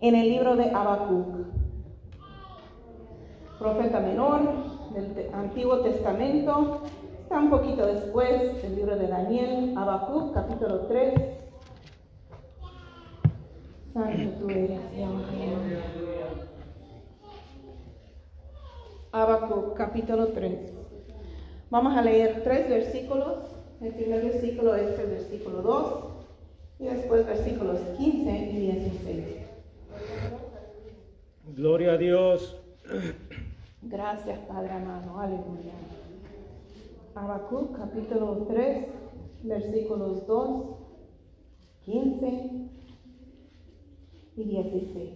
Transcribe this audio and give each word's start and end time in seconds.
en 0.00 0.14
el 0.14 0.26
libro 0.26 0.56
de 0.56 0.70
Habacuc, 0.70 1.36
profeta 3.58 4.00
menor 4.00 4.40
del 4.94 5.34
Antiguo 5.34 5.80
Testamento, 5.80 6.84
está 7.18 7.38
un 7.38 7.50
poquito 7.50 7.84
después 7.84 8.62
del 8.62 8.76
libro 8.76 8.96
de 8.96 9.06
Daniel, 9.06 9.76
Habacuc, 9.76 10.32
capítulo 10.32 10.86
3. 10.86 11.14
Santo 13.92 14.38
tú 14.40 14.48
eres, 14.48 14.80
Habacuc, 19.12 19.76
capítulo 19.76 20.28
3. 20.28 20.72
Vamos 21.68 21.94
a 21.94 22.00
leer 22.00 22.40
tres 22.44 22.66
versículos. 22.66 23.42
El 23.82 23.92
primer 23.92 24.24
versículo 24.24 24.74
es 24.74 24.98
el 24.98 25.10
versículo 25.10 25.60
2 25.60 26.07
y 26.78 26.84
después 26.84 27.26
versículos 27.26 27.80
15 27.96 28.30
y 28.30 28.58
16. 28.72 29.24
Gloria 31.54 31.92
a 31.92 31.96
Dios. 31.96 32.60
Gracias, 33.82 34.38
Padre 34.40 34.72
amado. 34.72 35.18
Aleluya. 35.18 35.72
Habacuc, 37.14 37.76
capítulo 37.76 38.46
3, 38.48 38.86
versículos 39.42 40.26
2, 40.26 40.66
15 41.84 42.26
y 44.36 44.44
16. 44.44 45.10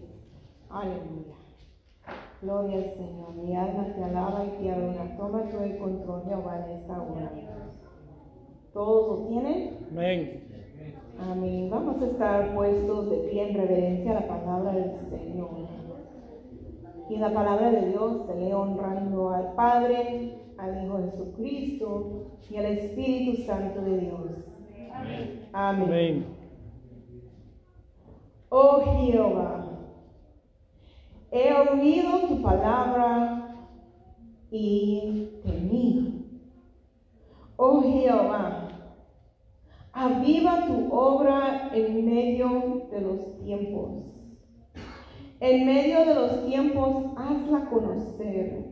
Aleluya. 0.69 1.37
Gloria 2.41 2.79
al 2.79 2.95
Señor. 2.95 3.35
Mi 3.35 3.55
alma 3.55 3.95
te 3.95 4.03
alaba 4.03 4.45
y 4.45 4.63
te 4.63 4.71
adora. 4.71 5.17
Toma 5.17 5.49
tú 5.49 5.59
el 5.59 5.79
control, 5.79 6.25
Jehová, 6.25 6.67
en 6.67 6.77
esta 6.77 7.01
hora. 7.01 7.31
¿Todos 8.73 9.21
lo 9.21 9.27
tienen? 9.29 9.87
Amén. 9.93 10.52
Amén. 11.31 11.71
Vamos 11.71 12.03
a 12.03 12.07
estar 12.07 12.55
puestos 12.55 13.11
de 13.11 13.17
pie 13.29 13.51
en 13.51 13.57
reverencia 13.57 14.11
a 14.11 14.21
la 14.21 14.29
palabra 14.29 14.73
del 14.73 14.97
Señor. 15.09 15.69
Y 17.09 17.17
la 17.17 17.33
palabra 17.33 17.71
de 17.71 17.91
Dios 17.91 18.27
se 18.27 18.35
lee 18.41 18.53
honrando 18.53 19.31
al 19.31 19.53
Padre, 19.55 20.39
al 20.59 20.85
Hijo 20.85 20.99
Jesucristo 20.99 22.39
y 22.51 22.57
al 22.57 22.67
Espíritu 22.67 23.43
Santo 23.43 23.83
de 23.83 23.99
Dios. 23.99 24.31
Amén. 24.93 25.49
Amén. 25.53 26.27
Oh 28.49 28.83
Jehová, 28.85 29.65
he 31.31 31.55
oído 31.55 32.29
tu 32.29 32.43
palabra 32.43 33.67
y 34.51 35.41
temí. 35.43 36.43
Oh 37.57 37.81
Jehová, 37.83 38.62
aviva 39.93 40.67
tu 40.67 40.93
obra 40.93 41.71
en 41.75 42.05
medio 42.07 42.89
de 42.91 43.01
los 43.01 43.39
tiempos. 43.39 44.05
En 45.41 45.67
medio 45.67 46.05
de 46.05 46.15
los 46.15 46.47
tiempos, 46.47 47.07
hazla 47.17 47.69
conocer. 47.69 48.65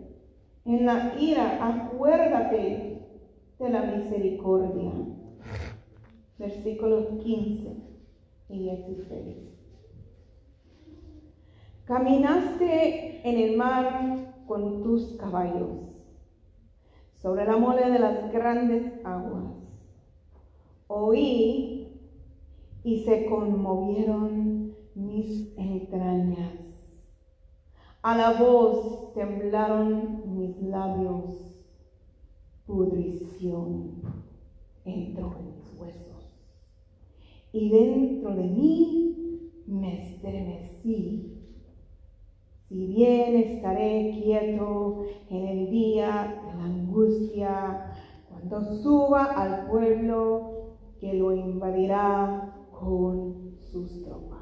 En 0.65 0.87
la 0.87 1.15
ira, 1.19 1.59
acuérdate 1.67 3.09
de 3.59 3.71
la 3.71 3.83
misericordia. 3.83 4.93
Versículos 6.39 7.07
15 7.23 7.77
y 8.49 8.59
16. 8.59 9.61
Caminaste 11.85 13.29
en 13.29 13.37
el 13.37 13.57
mar 13.57 14.45
con 14.47 14.83
tus 14.83 15.17
caballos, 15.17 15.81
sobre 17.13 17.45
la 17.45 17.57
mole 17.57 17.91
de 17.91 17.99
las 17.99 18.33
grandes 18.33 19.05
aguas. 19.05 19.60
Oí 20.93 21.87
y 22.83 23.05
se 23.05 23.27
conmovieron 23.27 24.75
mis 24.97 25.57
entrañas. 25.57 26.99
A 28.03 28.17
la 28.17 28.33
voz 28.43 29.15
temblaron 29.15 30.37
mis 30.37 30.61
labios. 30.61 31.65
Pudrición 32.67 34.03
entró 34.85 35.33
en 35.39 35.55
mis 35.55 35.79
huesos. 35.79 36.57
Y 37.53 37.71
dentro 37.71 38.35
de 38.35 38.49
mí 38.49 39.53
me 39.69 39.95
estremecí. 39.95 41.41
Si 42.67 42.87
bien 42.89 43.37
estaré 43.37 44.19
quieto 44.21 45.05
en 45.29 45.47
el 45.47 45.71
día 45.71 46.43
de 46.45 46.59
la 46.59 46.65
angustia, 46.65 47.93
cuando 48.29 48.75
suba 48.83 49.27
al 49.27 49.69
pueblo 49.69 50.60
que 51.01 51.15
lo 51.15 51.35
invadirá 51.35 52.55
con 52.79 53.57
sus 53.73 54.05
tropas. 54.05 54.41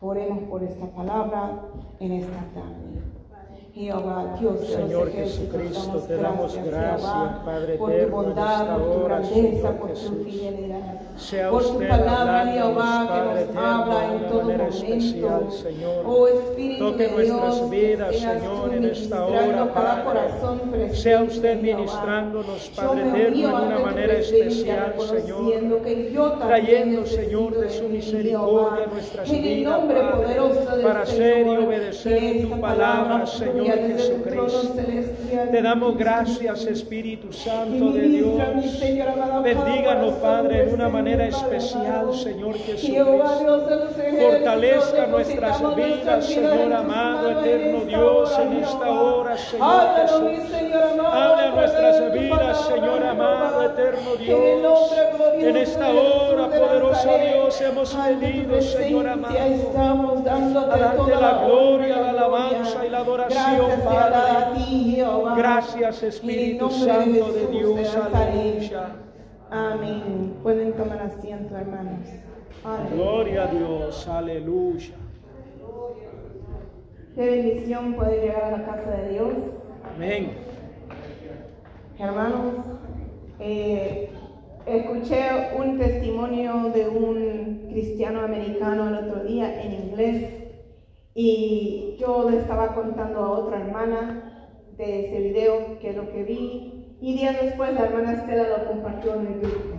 Oremos 0.00 0.42
por 0.48 0.64
esta 0.64 0.86
palabra 0.86 1.68
en 2.00 2.12
esta 2.12 2.44
tarde. 2.52 3.11
Jehová, 3.74 4.36
Dios 4.38 4.60
de 4.60 4.66
Señor 4.66 5.06
los 5.06 5.14
Jesucristo, 5.14 6.04
te 6.06 6.16
damos 6.16 6.54
gracias, 6.56 7.00
Jehová, 7.00 7.42
Padre 7.42 7.74
por 7.78 7.90
tu 7.90 8.08
bondad, 8.10 8.76
por 8.76 8.92
tu 8.92 9.04
grandeza, 9.04 9.34
Señor 9.34 9.76
por 9.78 9.92
tu 9.92 10.24
fidelidad. 10.24 11.00
Sea 11.16 11.50
por 11.50 11.62
tu 11.62 11.78
palabra, 11.78 12.46
Jehová, 12.52 13.08
que 13.12 13.46
nos 13.46 13.56
habla 13.56 14.14
en 14.14 14.28
todo 14.28 14.42
momento. 14.42 15.50
Señor. 15.50 16.04
Oh 16.04 16.28
Espíritu 16.28 16.90
Toque 16.90 17.02
de 17.02 17.12
nuestras 17.12 17.56
Dios, 17.56 17.70
vidas, 17.70 18.10
que 18.10 18.18
seas 18.18 18.42
Señor, 18.42 18.74
en 18.74 18.84
esta 18.84 19.26
hora, 19.26 19.72
Padre. 19.72 20.04
corazón 20.04 20.60
Sea 20.92 21.22
usted 21.22 21.62
ministrándonos, 21.62 22.72
Padre 22.76 23.08
eterno, 23.08 23.58
en 23.58 23.66
una 23.66 23.78
manera 23.78 24.12
especial, 24.14 24.94
Señor. 25.00 25.82
que 25.82 26.12
yo 26.12 26.32
Trayendo, 26.32 27.06
Señor, 27.06 27.58
de 27.58 27.70
su 27.70 27.88
misericordia 27.88 28.86
nuestras 28.86 29.30
vidas, 29.30 29.78
nombre 29.78 30.00
Padre, 30.00 30.82
para 30.82 31.02
hacer 31.02 31.38
y 31.38 31.50
Señor, 31.50 31.64
obedecer 31.64 32.42
tu 32.42 32.60
palabra, 32.60 33.26
fluya 33.26 33.61
Señor 33.62 33.78
Jesucristo. 33.78 34.74
Te 35.50 35.62
damos 35.62 35.96
gracias, 35.96 36.66
Espíritu 36.66 37.32
Santo 37.32 37.92
de 37.92 38.02
Dios. 38.02 38.40
Bendíganos, 39.42 40.14
Padre, 40.14 40.66
de 40.66 40.74
una 40.74 40.88
corazón 40.88 40.92
manera 40.92 41.26
especial. 41.26 42.14
Señor 42.14 42.54
Jesucristo. 42.58 43.62
Fortalezca 44.20 45.06
nuestras 45.06 45.76
vidas, 45.76 46.26
Señor 46.26 46.60
en 46.60 46.72
amado, 46.72 47.40
eterno 47.40 47.84
Dios, 47.84 48.38
en 48.38 48.52
esta 48.62 48.90
hora, 48.90 49.21
Señor 49.36 49.64
Habla 51.12 51.46
en 51.48 51.54
nuestras 51.54 52.12
vidas, 52.12 52.66
Señor 52.66 53.06
amado, 53.06 53.62
eterno 53.62 54.16
Dios. 54.16 54.92
En 55.38 55.56
esta 55.56 55.90
hora, 55.90 56.48
de 56.48 56.58
poderoso 56.58 57.08
Dios, 57.18 57.60
hemos 57.60 57.96
venido, 57.96 58.62
Señor 58.62 59.08
amado. 59.08 59.34
A 59.36 60.78
darte 60.78 61.16
la 61.16 61.44
gloria, 61.44 62.00
la 62.00 62.10
alabanza 62.10 62.86
y 62.86 62.90
la 62.90 62.98
adoración, 62.98 63.70
Padre. 63.84 65.04
Gracias, 65.36 66.02
Espíritu 66.02 66.70
Santo 66.70 67.32
de 67.32 67.46
Dios. 67.48 67.96
Aleluya. 68.12 68.96
Amén. 69.50 70.38
Pueden 70.42 70.72
tomar 70.72 71.00
asiento, 71.02 71.56
hermanos. 71.56 72.08
Aleluya. 72.64 72.94
Gloria 72.94 73.42
a 73.42 73.46
Dios. 73.48 74.08
Aleluya. 74.08 75.01
Qué 77.14 77.26
bendición 77.28 77.92
poder 77.92 78.22
llegar 78.22 78.44
a 78.44 78.56
la 78.56 78.64
casa 78.64 78.90
de 78.90 79.10
Dios. 79.10 79.34
Amén. 79.94 80.30
Hermanos, 81.98 82.54
eh, 83.38 84.08
escuché 84.64 85.20
un 85.58 85.76
testimonio 85.76 86.70
de 86.74 86.88
un 86.88 87.68
cristiano 87.70 88.22
americano 88.22 88.88
el 88.88 88.94
otro 88.94 89.24
día 89.24 89.62
en 89.62 89.74
inglés 89.74 90.24
y 91.14 91.96
yo 92.00 92.30
le 92.30 92.38
estaba 92.38 92.74
contando 92.74 93.18
a 93.18 93.30
otra 93.40 93.60
hermana 93.60 94.48
de 94.78 95.04
ese 95.04 95.20
video 95.20 95.78
que 95.80 95.90
es 95.90 95.96
lo 95.96 96.10
que 96.10 96.22
vi 96.22 96.96
y 97.02 97.12
días 97.12 97.36
después 97.42 97.74
la 97.74 97.84
hermana 97.84 98.14
Estela 98.14 98.48
lo 98.56 98.68
compartió 98.68 99.16
en 99.16 99.26
el 99.26 99.40
grupo 99.40 99.76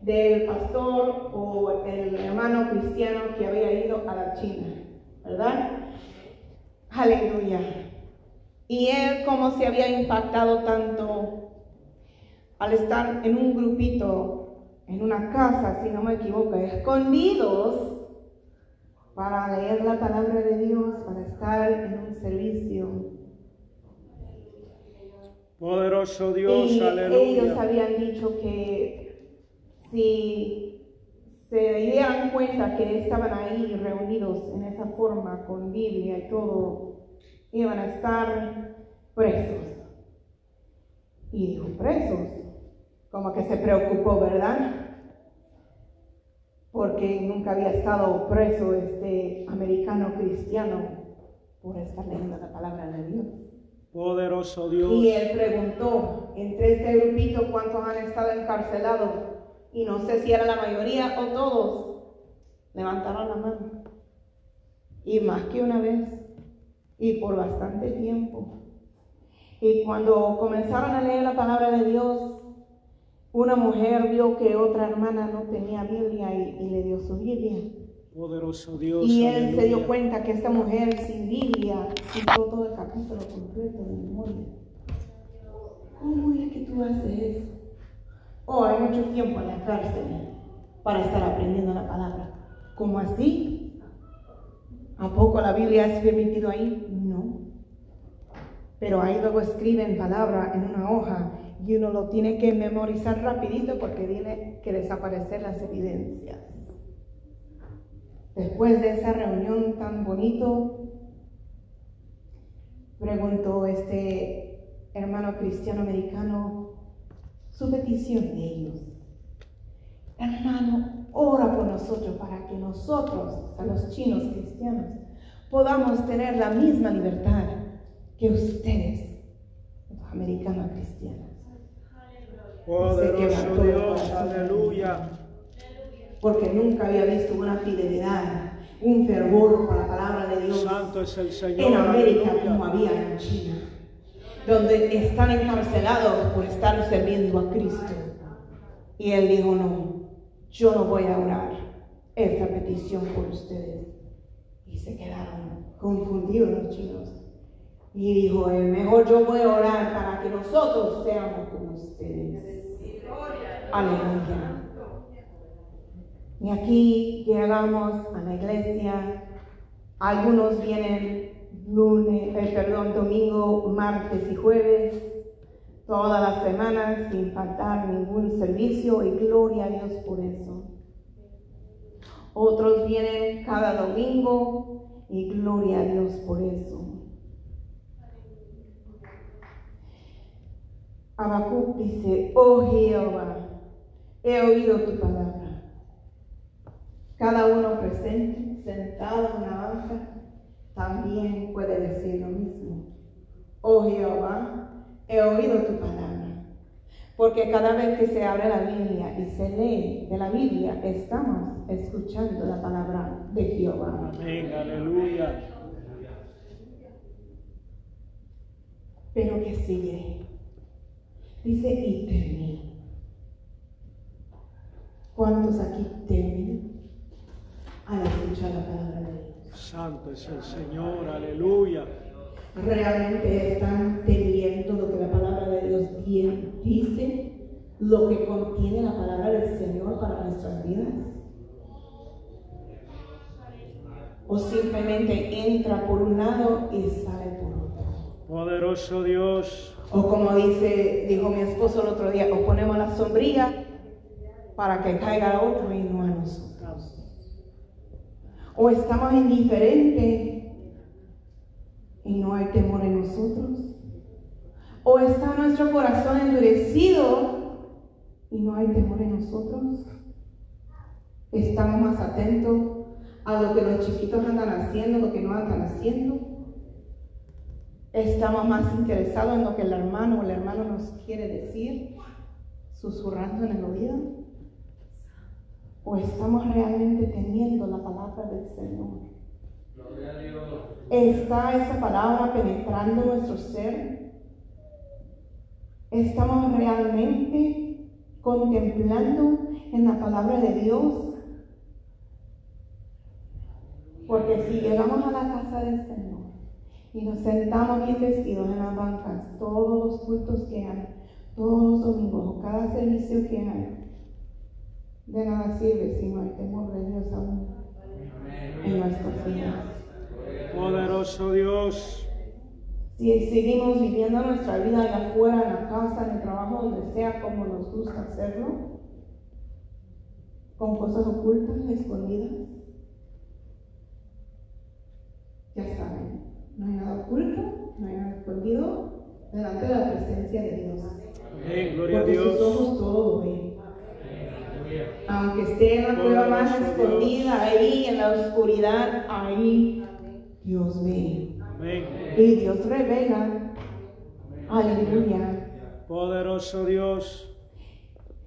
del 0.00 0.46
pastor 0.46 1.32
o 1.34 1.84
el 1.86 2.14
hermano 2.14 2.70
cristiano 2.70 3.36
que 3.36 3.46
había 3.46 3.84
ido 3.84 4.08
a 4.08 4.16
la 4.16 4.32
China, 4.40 4.68
¿verdad? 5.22 5.89
Aleluya. 6.90 7.60
Y 8.68 8.88
él 8.88 9.24
como 9.24 9.50
se 9.52 9.66
había 9.66 9.88
impactado 10.00 10.62
tanto 10.64 11.50
al 12.58 12.72
estar 12.72 13.22
en 13.24 13.36
un 13.36 13.56
grupito, 13.56 14.66
en 14.86 15.02
una 15.02 15.30
casa, 15.30 15.82
si 15.82 15.90
no 15.90 16.02
me 16.02 16.14
equivoco, 16.14 16.54
escondidos 16.54 18.00
para 19.14 19.58
leer 19.58 19.84
la 19.84 19.98
palabra 19.98 20.40
de 20.40 20.66
Dios, 20.66 20.96
para 21.06 21.22
estar 21.22 21.72
en 21.72 21.98
un 21.98 22.14
servicio. 22.14 22.88
Poderoso 25.58 26.32
Dios. 26.32 26.70
y 26.70 26.80
ellos 27.14 27.58
habían 27.58 27.98
dicho 27.98 28.38
que 28.40 29.36
si 29.90 30.79
se 31.50 31.74
dieran 31.74 32.30
cuenta 32.30 32.76
que 32.76 33.00
estaban 33.00 33.34
ahí 33.34 33.76
reunidos 33.76 34.48
en 34.54 34.64
esa 34.64 34.86
forma, 34.86 35.44
con 35.46 35.72
Biblia 35.72 36.18
y 36.18 36.30
todo, 36.30 37.08
iban 37.52 37.78
a 37.78 37.86
estar 37.86 38.76
presos. 39.14 39.64
Y 41.32 41.46
dijo, 41.54 41.68
presos, 41.76 42.28
como 43.10 43.32
que 43.32 43.44
se 43.44 43.56
preocupó, 43.56 44.20
¿verdad? 44.20 44.80
porque 46.72 47.20
nunca 47.22 47.52
había 47.52 47.72
estado 47.72 48.28
preso 48.28 48.74
este 48.74 49.44
americano 49.48 50.14
cristiano 50.16 50.82
por 51.62 51.76
estar 51.78 52.06
leyendo 52.06 52.38
la 52.38 52.52
palabra 52.52 52.86
de 52.86 53.08
Dios. 53.08 53.26
Poderoso 53.92 54.70
Dios. 54.70 54.90
Y 54.92 55.10
él 55.10 55.30
preguntó, 55.32 56.32
entre 56.36 56.74
este 56.74 56.96
grupito, 56.96 57.50
¿cuántos 57.50 57.84
han 57.84 58.06
estado 58.06 58.30
encarcelados? 58.40 59.10
Y 59.72 59.84
no 59.84 60.00
sé 60.00 60.22
si 60.22 60.32
era 60.32 60.44
la 60.46 60.56
mayoría 60.56 61.18
o 61.20 61.26
todos. 61.32 61.96
Levantaron 62.74 63.28
la 63.28 63.36
mano. 63.36 63.70
Y 65.04 65.20
más 65.20 65.42
que 65.44 65.62
una 65.62 65.80
vez. 65.80 66.08
Y 66.98 67.20
por 67.20 67.36
bastante 67.36 67.90
tiempo. 67.92 68.62
Y 69.60 69.84
cuando 69.84 70.36
comenzaron 70.38 70.90
a 70.90 71.02
leer 71.02 71.22
la 71.22 71.34
palabra 71.34 71.70
de 71.70 71.84
Dios, 71.90 72.42
una 73.32 73.56
mujer 73.56 74.08
vio 74.10 74.36
que 74.36 74.56
otra 74.56 74.88
hermana 74.88 75.30
no 75.32 75.42
tenía 75.42 75.84
Biblia 75.84 76.34
y, 76.34 76.64
y 76.64 76.70
le 76.70 76.82
dio 76.82 77.00
su 77.00 77.16
Biblia. 77.18 77.70
Poderoso 78.14 78.76
Dios. 78.76 79.06
Y 79.06 79.26
él 79.26 79.54
se 79.54 79.66
dio 79.66 79.86
cuenta 79.86 80.22
que 80.22 80.32
esta 80.32 80.50
mujer 80.50 80.98
sin 80.98 81.28
Biblia 81.28 81.88
citó 82.12 82.44
todo 82.44 82.66
el 82.66 82.74
capítulo 82.74 83.20
completo 83.28 83.78
de 83.78 83.96
memoria. 83.96 84.46
¿Cómo 86.00 86.32
es 86.32 86.52
que 86.52 86.60
tú 86.60 86.82
haces 86.82 87.18
eso? 87.18 87.59
Oh, 88.52 88.64
hay 88.64 88.80
mucho 88.80 89.04
tiempo 89.10 89.38
en 89.38 89.46
la 89.46 89.64
cárcel 89.64 90.02
para 90.82 91.02
estar 91.02 91.22
aprendiendo 91.22 91.72
la 91.72 91.86
palabra. 91.86 92.34
¿Cómo 92.74 92.98
así? 92.98 93.80
¿A 94.98 95.14
poco 95.14 95.40
la 95.40 95.52
Biblia 95.52 95.86
es 95.86 96.02
permitido 96.02 96.50
ahí? 96.50 96.84
No. 96.90 97.52
Pero 98.80 99.02
ahí 99.02 99.20
luego 99.20 99.40
escriben 99.40 99.96
palabra 99.96 100.50
en 100.52 100.64
una 100.64 100.90
hoja 100.90 101.30
y 101.64 101.76
uno 101.76 101.90
lo 101.90 102.08
tiene 102.08 102.38
que 102.38 102.52
memorizar 102.52 103.22
rapidito 103.22 103.78
porque 103.78 104.08
tiene 104.08 104.58
que 104.64 104.72
desaparecer 104.72 105.42
las 105.42 105.62
evidencias. 105.62 106.40
Después 108.34 108.80
de 108.80 108.94
esa 108.94 109.12
reunión 109.12 109.78
tan 109.78 110.04
bonito, 110.04 110.88
preguntó 112.98 113.64
este 113.66 114.90
hermano 114.92 115.36
cristiano 115.38 115.82
americano 115.82 116.69
su 117.60 117.70
petición 117.70 118.34
de 118.34 118.42
ellos. 118.42 118.74
Hermano, 120.18 121.08
ora 121.12 121.54
por 121.54 121.66
nosotros 121.66 122.16
para 122.16 122.46
que 122.46 122.56
nosotros, 122.56 123.34
a 123.58 123.66
los 123.66 123.90
chinos 123.90 124.32
cristianos, 124.32 124.86
podamos 125.50 126.06
tener 126.06 126.38
la 126.38 126.52
misma 126.52 126.88
libertad 126.90 127.44
que 128.18 128.30
ustedes, 128.30 129.10
los 129.90 130.10
americanos 130.10 130.70
cristianos. 130.72 131.28
Poderoso 132.64 133.62
Dios. 133.62 134.10
Aleluya. 134.10 135.10
Porque 136.22 136.50
nunca 136.54 136.86
había 136.86 137.04
visto 137.04 137.34
una 137.34 137.58
fidelidad, 137.58 138.52
un 138.80 139.06
fervor 139.06 139.66
por 139.66 139.76
la 139.76 139.86
palabra 139.86 140.34
de 140.34 140.46
Dios 140.46 140.62
Santo 140.62 141.02
es 141.02 141.18
el 141.18 141.30
Señor. 141.30 141.72
en 141.72 141.76
América 141.76 142.32
como 142.42 142.64
había 142.64 142.90
en 142.90 143.18
China, 143.18 143.59
donde 144.46 144.96
están 145.06 145.30
encarcelados 145.30 146.32
por 146.32 146.44
estar 146.44 146.88
sirviendo 146.88 147.38
a 147.38 147.50
Cristo. 147.50 147.92
Y 148.98 149.12
él 149.12 149.28
dijo, 149.28 149.54
no, 149.54 150.10
yo 150.50 150.74
no 150.74 150.84
voy 150.84 151.04
a 151.04 151.18
orar 151.18 151.50
esa 152.14 152.46
petición 152.48 153.04
por 153.14 153.26
ustedes. 153.28 153.96
Y 154.66 154.78
se 154.78 154.96
quedaron 154.96 155.74
confundidos 155.78 156.50
los 156.50 156.76
chinos. 156.76 157.08
Y 157.92 158.14
dijo, 158.14 158.50
"Eh, 158.50 158.60
mejor 158.60 159.08
yo 159.08 159.24
voy 159.24 159.40
a 159.40 159.48
orar 159.48 159.92
para 159.92 160.22
que 160.22 160.30
nosotros 160.30 161.04
seamos 161.04 161.48
como 161.48 161.74
ustedes. 161.74 162.60
Aleluya. 163.72 164.62
Y 166.40 166.50
aquí 166.50 167.24
llegamos 167.26 168.06
a 168.14 168.20
la 168.22 168.34
iglesia. 168.34 169.24
Algunos 169.98 170.62
vienen 170.62 171.29
lunes, 171.70 172.36
eh, 172.36 172.52
perdón, 172.54 172.94
domingo, 172.94 173.68
martes 173.68 174.30
y 174.30 174.34
jueves, 174.34 175.02
todas 175.86 176.20
las 176.20 176.42
semanas 176.42 177.10
sin 177.10 177.32
faltar 177.32 177.88
ningún 177.88 178.38
servicio 178.38 179.02
y 179.04 179.10
gloria 179.18 179.64
a 179.64 179.68
Dios 179.68 179.92
por 180.06 180.20
eso. 180.20 180.64
Otros 182.34 182.86
vienen 182.86 183.44
cada 183.44 183.86
domingo 183.86 185.04
y 185.08 185.30
gloria 185.30 185.80
a 185.80 185.84
Dios 185.84 186.12
por 186.26 186.40
eso. 186.40 186.84
Habacuc 191.16 191.76
dice, 191.76 192.32
oh 192.34 192.70
Jehová, 192.70 193.48
he 194.22 194.40
oído 194.40 194.80
tu 194.80 194.98
palabra. 194.98 195.62
Cada 197.18 197.46
uno 197.46 197.78
presente, 197.78 198.62
sentado 198.62 199.28
en 199.28 199.42
una 199.42 199.56
banca, 199.56 200.09
también 200.80 201.52
puede 201.52 201.78
decir 201.78 202.22
lo 202.22 202.28
mismo. 202.28 202.86
Oh 203.60 203.82
Jehová, 203.90 204.86
he 205.08 205.20
oído 205.20 205.58
tu 205.58 205.78
palabra. 205.78 206.46
Porque 207.18 207.50
cada 207.50 207.74
vez 207.74 207.98
que 207.98 208.06
se 208.06 208.24
abre 208.24 208.48
la 208.48 208.62
Biblia 208.62 209.14
y 209.18 209.28
se 209.36 209.50
lee 209.50 210.06
de 210.08 210.16
la 210.16 210.30
Biblia, 210.30 210.80
estamos 210.82 211.68
escuchando 211.68 212.46
la 212.46 212.62
palabra 212.62 213.28
de 213.34 213.44
Jehová. 213.44 214.10
Amén. 214.14 214.50
Aleluya. 214.54 215.50
Pero 219.12 219.44
que 219.44 219.54
sigue. 219.54 220.26
Dice, 221.44 221.68
y 221.68 222.06
termino. 222.06 222.60
¿Cuántos 225.14 225.60
aquí 225.60 225.86
temen 226.08 226.80
al 227.86 228.06
escuchar 228.06 228.54
la 228.54 228.64
palabra 228.64 229.00
de 229.00 229.12
Dios? 229.12 229.29
Santo 229.60 230.10
es 230.12 230.28
el 230.28 230.42
Señor. 230.42 231.08
Aleluya. 231.08 231.84
realmente 232.56 233.52
están 233.52 234.02
teniendo 234.06 234.72
lo 234.72 234.90
que 234.90 234.96
la 235.04 235.10
palabra 235.12 235.48
de 235.48 235.68
Dios 235.68 236.04
di- 236.04 236.52
dice, 236.64 237.32
lo 237.78 238.08
que 238.08 238.24
contiene 238.24 238.82
la 238.82 238.92
palabra 238.92 239.30
del 239.30 239.58
Señor 239.58 240.00
para 240.00 240.24
nuestras 240.24 240.66
vidas. 240.66 241.06
O 244.26 244.38
simplemente 244.38 245.46
entra 245.56 245.86
por 245.86 246.02
un 246.02 246.16
lado 246.18 246.68
y 246.72 246.88
sale 246.90 247.30
por 247.40 247.52
otro. 247.52 248.24
Poderoso 248.28 249.02
Dios. 249.02 249.76
O 249.92 250.06
como 250.08 250.34
dice, 250.36 251.06
dijo 251.08 251.28
mi 251.30 251.40
esposo 251.42 251.82
el 251.82 251.88
otro 251.88 252.10
día, 252.10 252.28
o 252.32 252.46
ponemos 252.46 252.78
la 252.78 252.94
sombrilla 252.96 253.52
para 254.56 254.82
que 254.82 254.98
caiga 254.98 255.32
a 255.38 255.42
otro 255.42 255.72
y 255.72 255.80
no 255.82 256.02
a 256.02 256.06
nosotros. 256.06 256.49
O 258.56 258.70
estamos 258.70 259.12
indiferentes 259.12 260.44
y 262.04 262.14
no 262.20 262.34
hay 262.34 262.46
temor 262.46 262.82
en 262.82 263.00
nosotros. 263.00 263.58
O 264.82 264.98
está 264.98 265.34
nuestro 265.36 265.70
corazón 265.70 266.20
endurecido 266.20 267.40
y 268.30 268.40
no 268.40 268.54
hay 268.54 268.66
temor 268.68 269.00
en 269.02 269.20
nosotros. 269.20 269.86
Estamos 271.32 271.80
más 271.80 272.00
atentos 272.00 272.80
a 273.24 273.42
lo 273.42 273.54
que 273.54 273.62
los 273.62 273.86
chiquitos 273.86 274.24
andan 274.24 274.48
haciendo, 274.48 274.98
lo 274.98 275.12
que 275.12 275.20
no 275.20 275.32
andan 275.32 275.62
haciendo. 275.62 276.18
Estamos 277.92 278.48
más 278.48 278.72
interesados 278.74 279.34
en 279.34 279.44
lo 279.44 279.56
que 279.56 279.62
el 279.62 279.72
hermano 279.72 280.20
o 280.20 280.22
el 280.22 280.30
hermano 280.30 280.64
nos 280.64 280.90
quiere 281.04 281.28
decir, 281.28 281.96
susurrando 282.70 283.44
en 283.44 283.56
el 283.56 283.64
oído. 283.64 284.19
O 285.84 285.96
estamos 285.96 286.54
realmente 286.54 287.06
teniendo 287.06 287.66
la 287.66 287.78
palabra 287.82 288.24
del 288.24 288.46
Señor. 288.48 289.10
¿Está 290.90 291.56
esa 291.56 291.80
palabra 291.80 292.32
penetrando 292.32 293.04
nuestro 293.04 293.36
ser? 293.36 294.12
¿Estamos 295.90 296.56
realmente 296.56 297.90
contemplando 298.20 299.38
en 299.72 299.84
la 299.84 299.98
palabra 299.98 300.40
de 300.40 300.54
Dios? 300.60 301.14
Porque 304.06 304.42
si 304.48 304.60
llegamos 304.60 305.04
a 305.04 305.12
la 305.12 305.32
casa 305.32 305.64
del 305.64 305.86
Señor 305.86 306.20
y 306.92 307.02
nos 307.02 307.20
sentamos 307.20 307.86
bien 307.86 308.00
vestidos 308.00 308.50
en 308.50 308.58
las 308.58 308.74
bancas, 308.74 309.38
todos 309.38 309.84
los 309.86 310.00
cultos 310.00 310.42
que 310.50 310.64
hay, 310.66 310.88
todos 311.36 311.62
los 311.62 311.84
domingos 311.84 312.36
o 312.36 312.42
cada 312.42 312.72
servicio 312.72 313.28
que 313.28 313.38
hay, 313.38 313.79
de 315.12 315.26
nada 315.26 315.58
sirve 315.58 315.96
si 316.00 316.08
no 316.08 316.22
hay 316.22 316.30
temor 316.30 316.72
de 316.72 316.86
Dios 316.88 317.12
aún 317.12 317.48
en 318.64 318.80
nuestras 318.80 319.26
vidas. 319.26 319.64
Poderoso 320.54 321.32
Dios. 321.32 322.06
Si 322.96 323.20
seguimos 323.30 323.80
viviendo 323.80 324.20
nuestra 324.22 324.58
vida 324.58 324.82
allá 324.82 325.08
afuera, 325.08 325.42
en 325.42 325.54
la 325.54 325.68
casa, 325.70 326.06
en 326.06 326.16
el 326.16 326.22
trabajo, 326.22 326.62
donde 326.62 326.92
sea, 326.92 327.20
como 327.22 327.46
nos 327.46 327.72
gusta 327.72 328.02
hacerlo, 328.02 328.80
con 330.58 330.76
cosas 330.76 331.06
ocultas, 331.06 331.56
escondidas, 331.70 332.32
ya 335.56 335.76
saben, 335.76 336.24
no 336.58 336.66
hay 336.66 336.72
nada 336.72 337.00
oculto, 337.00 337.40
no 337.78 337.86
hay 337.86 337.94
nada 337.96 338.16
escondido 338.16 339.06
delante 339.32 339.66
de 339.66 339.74
la 339.74 339.92
presencia 339.92 340.42
de 340.42 340.56
Dios. 340.56 340.80
Amén. 341.44 341.74
Gloria 341.76 342.00
a 342.00 342.02
Porque 342.02 342.16
sus 342.18 342.24
Dios. 342.24 342.40
ojos 342.42 342.78
todo 342.78 343.20
ven. 343.22 343.49
Aunque 345.08 345.42
esté 345.52 345.78
en 345.78 345.88
la 345.88 346.02
cueva 346.02 346.28
más 346.28 346.60
escondida, 346.60 347.42
ahí 347.42 347.86
en 347.86 347.98
la 347.98 348.12
oscuridad, 348.12 349.06
ahí 349.08 349.84
Dios 350.44 350.84
ve. 350.84 351.36
Y 352.16 352.34
Dios 352.36 352.64
revela. 352.66 353.52
Aleluya. 354.48 355.84
Poderoso 355.86 356.64
Dios. 356.64 357.36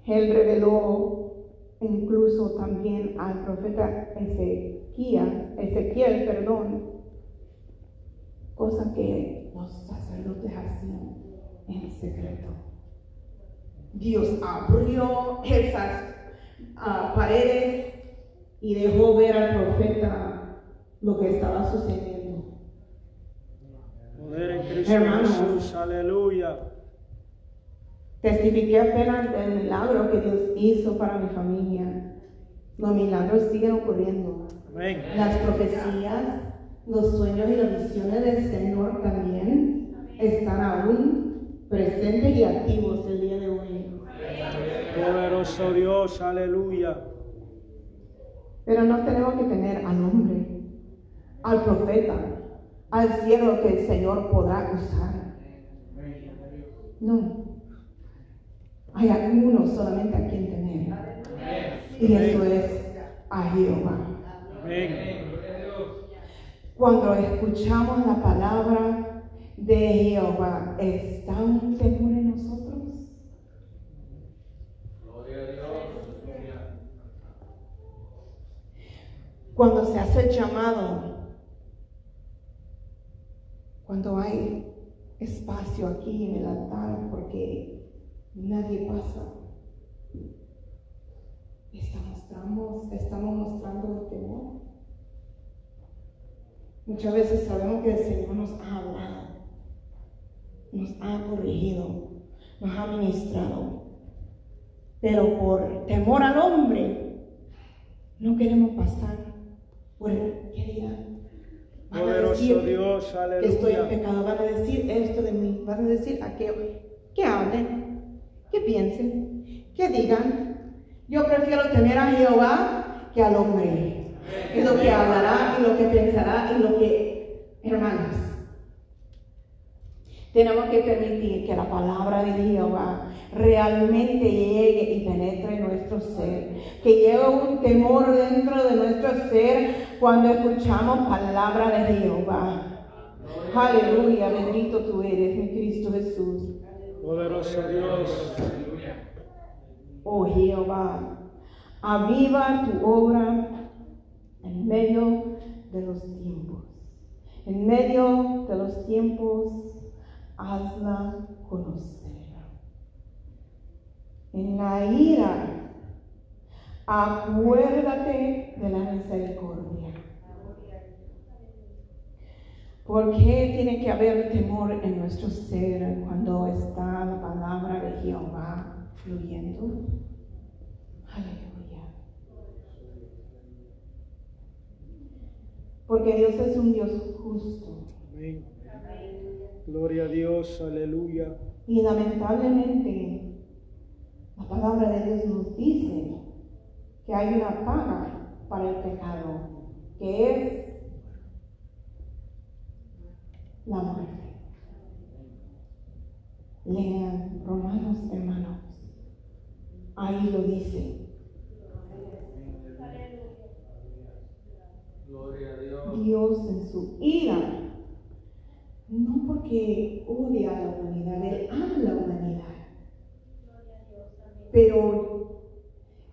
Él 0.05 0.33
reveló 0.33 1.33
incluso 1.79 2.51
también 2.51 3.15
al 3.19 3.43
profeta 3.45 4.09
Ezequiel, 4.19 5.53
Ezequiel, 5.57 6.25
perdón, 6.25 6.91
cosas 8.55 8.93
que 8.93 9.51
los 9.53 9.71
sacerdotes 9.87 10.51
hacían 10.55 11.15
en 11.67 11.91
secreto. 11.91 12.49
Dios 13.93 14.39
abrió 14.41 15.41
esas 15.45 16.12
ah, 16.77 17.13
paredes 17.15 17.93
y 18.61 18.75
dejó 18.75 19.15
ver 19.15 19.35
al 19.35 19.55
profeta 19.61 20.61
lo 21.01 21.19
que 21.19 21.35
estaba 21.35 21.69
sucediendo. 21.69 22.59
Poder 24.17 24.51
en 24.51 24.61
Cristo 24.67 24.93
Hermanos. 24.93 25.75
Aleluya. 25.75 26.59
Testifiqué 28.21 28.79
apenas 28.79 29.31
del 29.33 29.63
milagro 29.63 30.09
que 30.09 30.21
Dios 30.21 30.39
hizo 30.55 30.97
para 30.97 31.19
mi 31.19 31.27
familia. 31.29 32.15
Los 32.77 32.95
milagros 32.95 33.51
siguen 33.51 33.71
ocurriendo. 33.71 34.47
Amén. 34.73 35.03
Las 35.17 35.37
profecías, 35.39 36.41
los 36.87 37.17
sueños 37.17 37.49
y 37.49 37.55
las 37.57 37.83
visiones 37.83 38.23
del 38.23 38.49
Señor 38.49 39.01
también 39.03 40.07
están 40.17 40.61
aún 40.61 41.65
presentes 41.69 42.35
y 42.37 42.43
activos 42.45 43.02
Poderoso 45.63 45.73
Dios. 45.73 46.21
Aleluya. 46.21 46.97
Pero 48.65 48.83
no 48.83 49.03
tenemos 49.03 49.33
que 49.35 49.43
tener 49.43 49.85
al 49.85 50.03
hombre, 50.03 50.45
al 51.43 51.63
profeta, 51.63 52.15
al 52.91 53.09
cielo 53.21 53.61
que 53.61 53.79
el 53.79 53.87
Señor 53.87 54.29
podrá 54.31 54.71
usar. 54.73 55.35
No. 56.99 57.43
Hay 58.93 59.09
uno 59.09 59.67
solamente 59.67 60.15
a 60.15 60.27
quien 60.29 60.49
tener. 60.49 60.63
Y 61.99 62.13
eso 62.13 62.43
es 62.43 62.95
a 63.29 63.43
Jehová. 63.51 63.97
Cuando 66.75 67.13
escuchamos 67.13 68.05
la 68.05 68.15
palabra 68.21 69.23
de 69.57 69.75
Jehová, 69.75 70.75
¿está 70.79 71.33
un 71.33 71.77
temor 71.77 72.11
en 72.11 72.31
nosotros? 72.31 72.63
Cuando 79.55 79.85
se 79.85 79.99
hace 79.99 80.29
el 80.29 80.35
llamado, 80.35 81.13
cuando 83.85 84.17
hay 84.17 84.73
espacio 85.19 85.87
aquí 85.87 86.25
en 86.25 86.37
el 86.37 86.45
altar 86.47 87.07
porque 87.11 87.87
nadie 88.33 88.87
pasa, 88.87 89.31
estamos, 91.71 92.91
estamos 92.91 93.35
mostrando 93.35 94.01
el 94.01 94.09
temor. 94.09 94.61
Muchas 96.87 97.13
veces 97.13 97.47
sabemos 97.47 97.83
que 97.83 97.91
el 97.91 97.99
Señor 97.99 98.35
nos 98.35 98.49
ha 98.59 98.77
hablado, 98.77 99.27
nos 100.71 100.89
ha 100.99 101.23
corregido, 101.29 101.85
nos 102.59 102.77
ha 102.77 102.87
ministrado, 102.87 103.83
pero 104.99 105.37
por 105.37 105.85
temor 105.85 106.23
al 106.23 106.39
hombre 106.39 107.29
no 108.19 108.35
queremos 108.35 108.71
pasar 108.71 109.22
el 110.07 110.51
que 110.53 110.73
dirán. 110.73 111.19
Van 111.89 112.01
a 112.01 112.05
Poderoso 112.05 112.31
decir 112.31 112.63
Dios. 112.63 113.15
que 113.41 113.47
estoy 113.47 113.73
en 113.73 113.87
pecado, 113.89 114.23
van 114.23 114.37
a 114.37 114.43
decir 114.43 114.89
esto 114.89 115.21
de 115.21 115.31
mí, 115.31 115.61
van 115.65 115.85
a 115.85 115.89
decir 115.89 116.23
aquello, 116.23 116.55
que 117.13 117.23
hablen, 117.23 118.21
que 118.51 118.61
piensen, 118.61 119.45
que 119.75 119.89
digan. 119.89 120.77
Yo 121.07 121.25
prefiero 121.25 121.69
temer 121.69 121.97
a 121.97 122.11
Jehová 122.11 123.09
que 123.13 123.23
al 123.23 123.35
hombre. 123.35 124.15
Es 124.53 124.65
lo 124.65 124.79
que 124.79 124.89
hablará 124.89 125.57
y 125.59 125.63
lo 125.63 125.77
que 125.77 125.83
pensará 125.85 126.51
y 126.57 126.61
lo 126.61 126.79
que, 126.79 127.57
hermanos, 127.63 128.32
tenemos 130.33 130.65
que 130.65 130.79
permitir 130.79 131.45
que 131.45 131.55
la 131.55 131.69
palabra 131.69 132.23
de 132.23 132.33
Jehová 132.33 133.07
realmente 133.35 134.31
llegue 134.31 134.93
y 134.95 135.05
penetre 135.05 135.57
en 135.57 135.67
nuestro 135.67 136.01
ser. 136.01 136.57
Que 136.81 136.95
llegue 136.95 137.27
un 137.27 137.61
temor 137.61 138.11
dentro 138.11 138.63
de 138.63 138.75
nuestro 138.75 139.29
ser 139.29 139.75
cuando 139.99 140.29
escuchamos 140.29 141.07
palabra 141.07 141.83
de 141.83 141.93
Jehová. 141.99 142.73
Aleluya, 143.55 144.29
bendito 144.29 144.79
tú 144.79 145.03
eres, 145.03 145.37
mi 145.37 145.49
Cristo 145.49 145.91
Jesús. 145.91 146.41
Poderoso 147.03 147.67
Dios. 147.67 148.33
Oh 150.03 150.25
Jehová, 150.25 151.19
aviva 151.81 152.65
tu 152.65 152.85
obra 152.85 153.69
en 154.43 154.67
medio 154.67 155.37
de 155.71 155.81
los 155.81 156.01
tiempos. 156.01 156.63
En 157.45 157.67
medio 157.67 158.45
de 158.49 158.55
los 158.55 158.85
tiempos, 158.85 159.72
hazla 160.37 161.27
conocer. 161.49 162.03
En 164.33 164.57
la 164.57 164.85
ira, 164.91 165.71
acuérdate 166.87 168.55
de 168.57 168.69
la 168.69 168.91
misericordia. 168.91 169.93
¿Por 172.85 173.11
qué 173.11 173.53
tiene 173.55 173.79
que 173.79 173.91
haber 173.91 174.31
temor 174.31 174.71
en 174.71 174.99
nuestro 174.99 175.29
ser 175.29 176.01
cuando 176.03 176.47
está 176.47 177.05
la 177.05 177.21
palabra 177.21 177.79
de 177.79 178.01
Jehová 178.01 178.89
fluyendo? 178.95 179.87
Aleluya. 181.09 181.83
Porque 185.87 186.15
Dios 186.15 186.33
es 186.35 186.57
un 186.57 186.73
Dios 186.73 186.91
justo. 187.17 187.85
Amén. 188.11 188.52
Gloria 189.65 190.03
a 190.03 190.07
Dios. 190.07 190.61
Aleluya. 190.61 191.37
Y 191.67 191.81
lamentablemente, 191.81 193.45
la 194.37 194.47
palabra 194.47 194.89
de 194.89 195.05
Dios 195.05 195.25
nos 195.25 195.57
dice 195.57 196.15
que 197.05 197.13
hay 197.13 197.35
una 197.35 197.65
paga 197.65 198.35
para 198.49 198.69
el 198.69 198.75
pecado, 198.77 199.49
que 199.97 200.31
es 200.31 200.73
la 203.65 203.77
muerte. 203.77 204.23
Lean 206.65 207.43
Romanos, 207.45 207.97
hermanos. 208.11 208.57
Ahí 209.95 210.29
lo 210.31 210.43
dice. 210.43 211.03
Dios 216.03 216.39
en 216.49 216.67
su 216.67 216.97
ira, 216.99 217.72
no 218.93 219.25
porque 219.25 220.05
odia 220.07 220.51
a 220.51 220.59
la 220.59 220.69
humanidad, 220.69 221.23
Él 221.23 221.49
ama 221.51 221.77
la 221.81 221.93
humanidad. 221.93 222.43
Pero 224.51 225.41